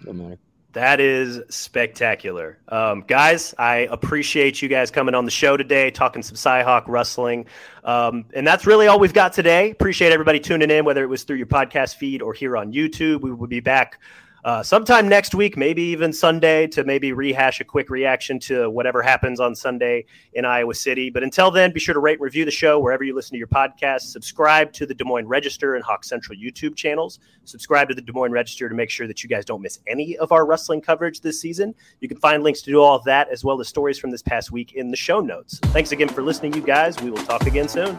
Doesn't 0.00 0.16
matter. 0.16 0.38
That 0.72 1.00
is 1.00 1.42
spectacular. 1.50 2.58
Um, 2.68 3.04
guys, 3.06 3.54
I 3.58 3.88
appreciate 3.90 4.62
you 4.62 4.68
guys 4.68 4.90
coming 4.90 5.14
on 5.14 5.26
the 5.26 5.30
show 5.30 5.58
today, 5.58 5.90
talking 5.90 6.22
some 6.22 6.36
Cyhawk 6.36 6.84
wrestling. 6.86 7.44
Um, 7.84 8.24
and 8.32 8.46
that's 8.46 8.66
really 8.66 8.86
all 8.86 8.98
we've 8.98 9.12
got 9.12 9.34
today. 9.34 9.70
Appreciate 9.70 10.12
everybody 10.12 10.40
tuning 10.40 10.70
in, 10.70 10.86
whether 10.86 11.02
it 11.02 11.08
was 11.08 11.24
through 11.24 11.36
your 11.36 11.46
podcast 11.46 11.96
feed 11.96 12.22
or 12.22 12.32
here 12.32 12.56
on 12.56 12.72
YouTube. 12.72 13.20
We 13.20 13.32
will 13.32 13.48
be 13.48 13.60
back 13.60 14.00
uh, 14.44 14.62
sometime 14.62 15.08
next 15.08 15.34
week, 15.34 15.56
maybe 15.56 15.82
even 15.82 16.12
Sunday, 16.12 16.66
to 16.66 16.82
maybe 16.84 17.12
rehash 17.12 17.60
a 17.60 17.64
quick 17.64 17.90
reaction 17.90 18.40
to 18.40 18.68
whatever 18.70 19.00
happens 19.00 19.38
on 19.38 19.54
Sunday 19.54 20.04
in 20.32 20.44
Iowa 20.44 20.74
City. 20.74 21.10
But 21.10 21.22
until 21.22 21.50
then, 21.50 21.72
be 21.72 21.78
sure 21.78 21.94
to 21.94 22.00
rate 22.00 22.14
and 22.14 22.22
review 22.22 22.44
the 22.44 22.50
show 22.50 22.80
wherever 22.80 23.04
you 23.04 23.14
listen 23.14 23.32
to 23.34 23.38
your 23.38 23.46
podcast. 23.46 24.02
Subscribe 24.02 24.72
to 24.72 24.86
the 24.86 24.94
Des 24.94 25.04
Moines 25.04 25.28
Register 25.28 25.76
and 25.76 25.84
Hawk 25.84 26.04
Central 26.04 26.36
YouTube 26.36 26.74
channels. 26.74 27.20
Subscribe 27.44 27.88
to 27.88 27.94
the 27.94 28.02
Des 28.02 28.12
Moines 28.12 28.32
Register 28.32 28.68
to 28.68 28.74
make 28.74 28.90
sure 28.90 29.06
that 29.06 29.22
you 29.22 29.28
guys 29.28 29.44
don't 29.44 29.62
miss 29.62 29.78
any 29.86 30.16
of 30.18 30.32
our 30.32 30.44
wrestling 30.44 30.80
coverage 30.80 31.20
this 31.20 31.40
season. 31.40 31.74
You 32.00 32.08
can 32.08 32.18
find 32.18 32.42
links 32.42 32.62
to 32.62 32.70
do 32.70 32.80
all 32.80 32.96
of 32.96 33.04
that 33.04 33.28
as 33.28 33.44
well 33.44 33.60
as 33.60 33.68
stories 33.68 33.98
from 33.98 34.10
this 34.10 34.22
past 34.22 34.50
week 34.50 34.72
in 34.72 34.90
the 34.90 34.96
show 34.96 35.20
notes. 35.20 35.60
Thanks 35.66 35.92
again 35.92 36.08
for 36.08 36.22
listening, 36.22 36.54
you 36.54 36.62
guys. 36.62 37.00
We 37.00 37.10
will 37.10 37.24
talk 37.24 37.46
again 37.46 37.68
soon. 37.68 37.98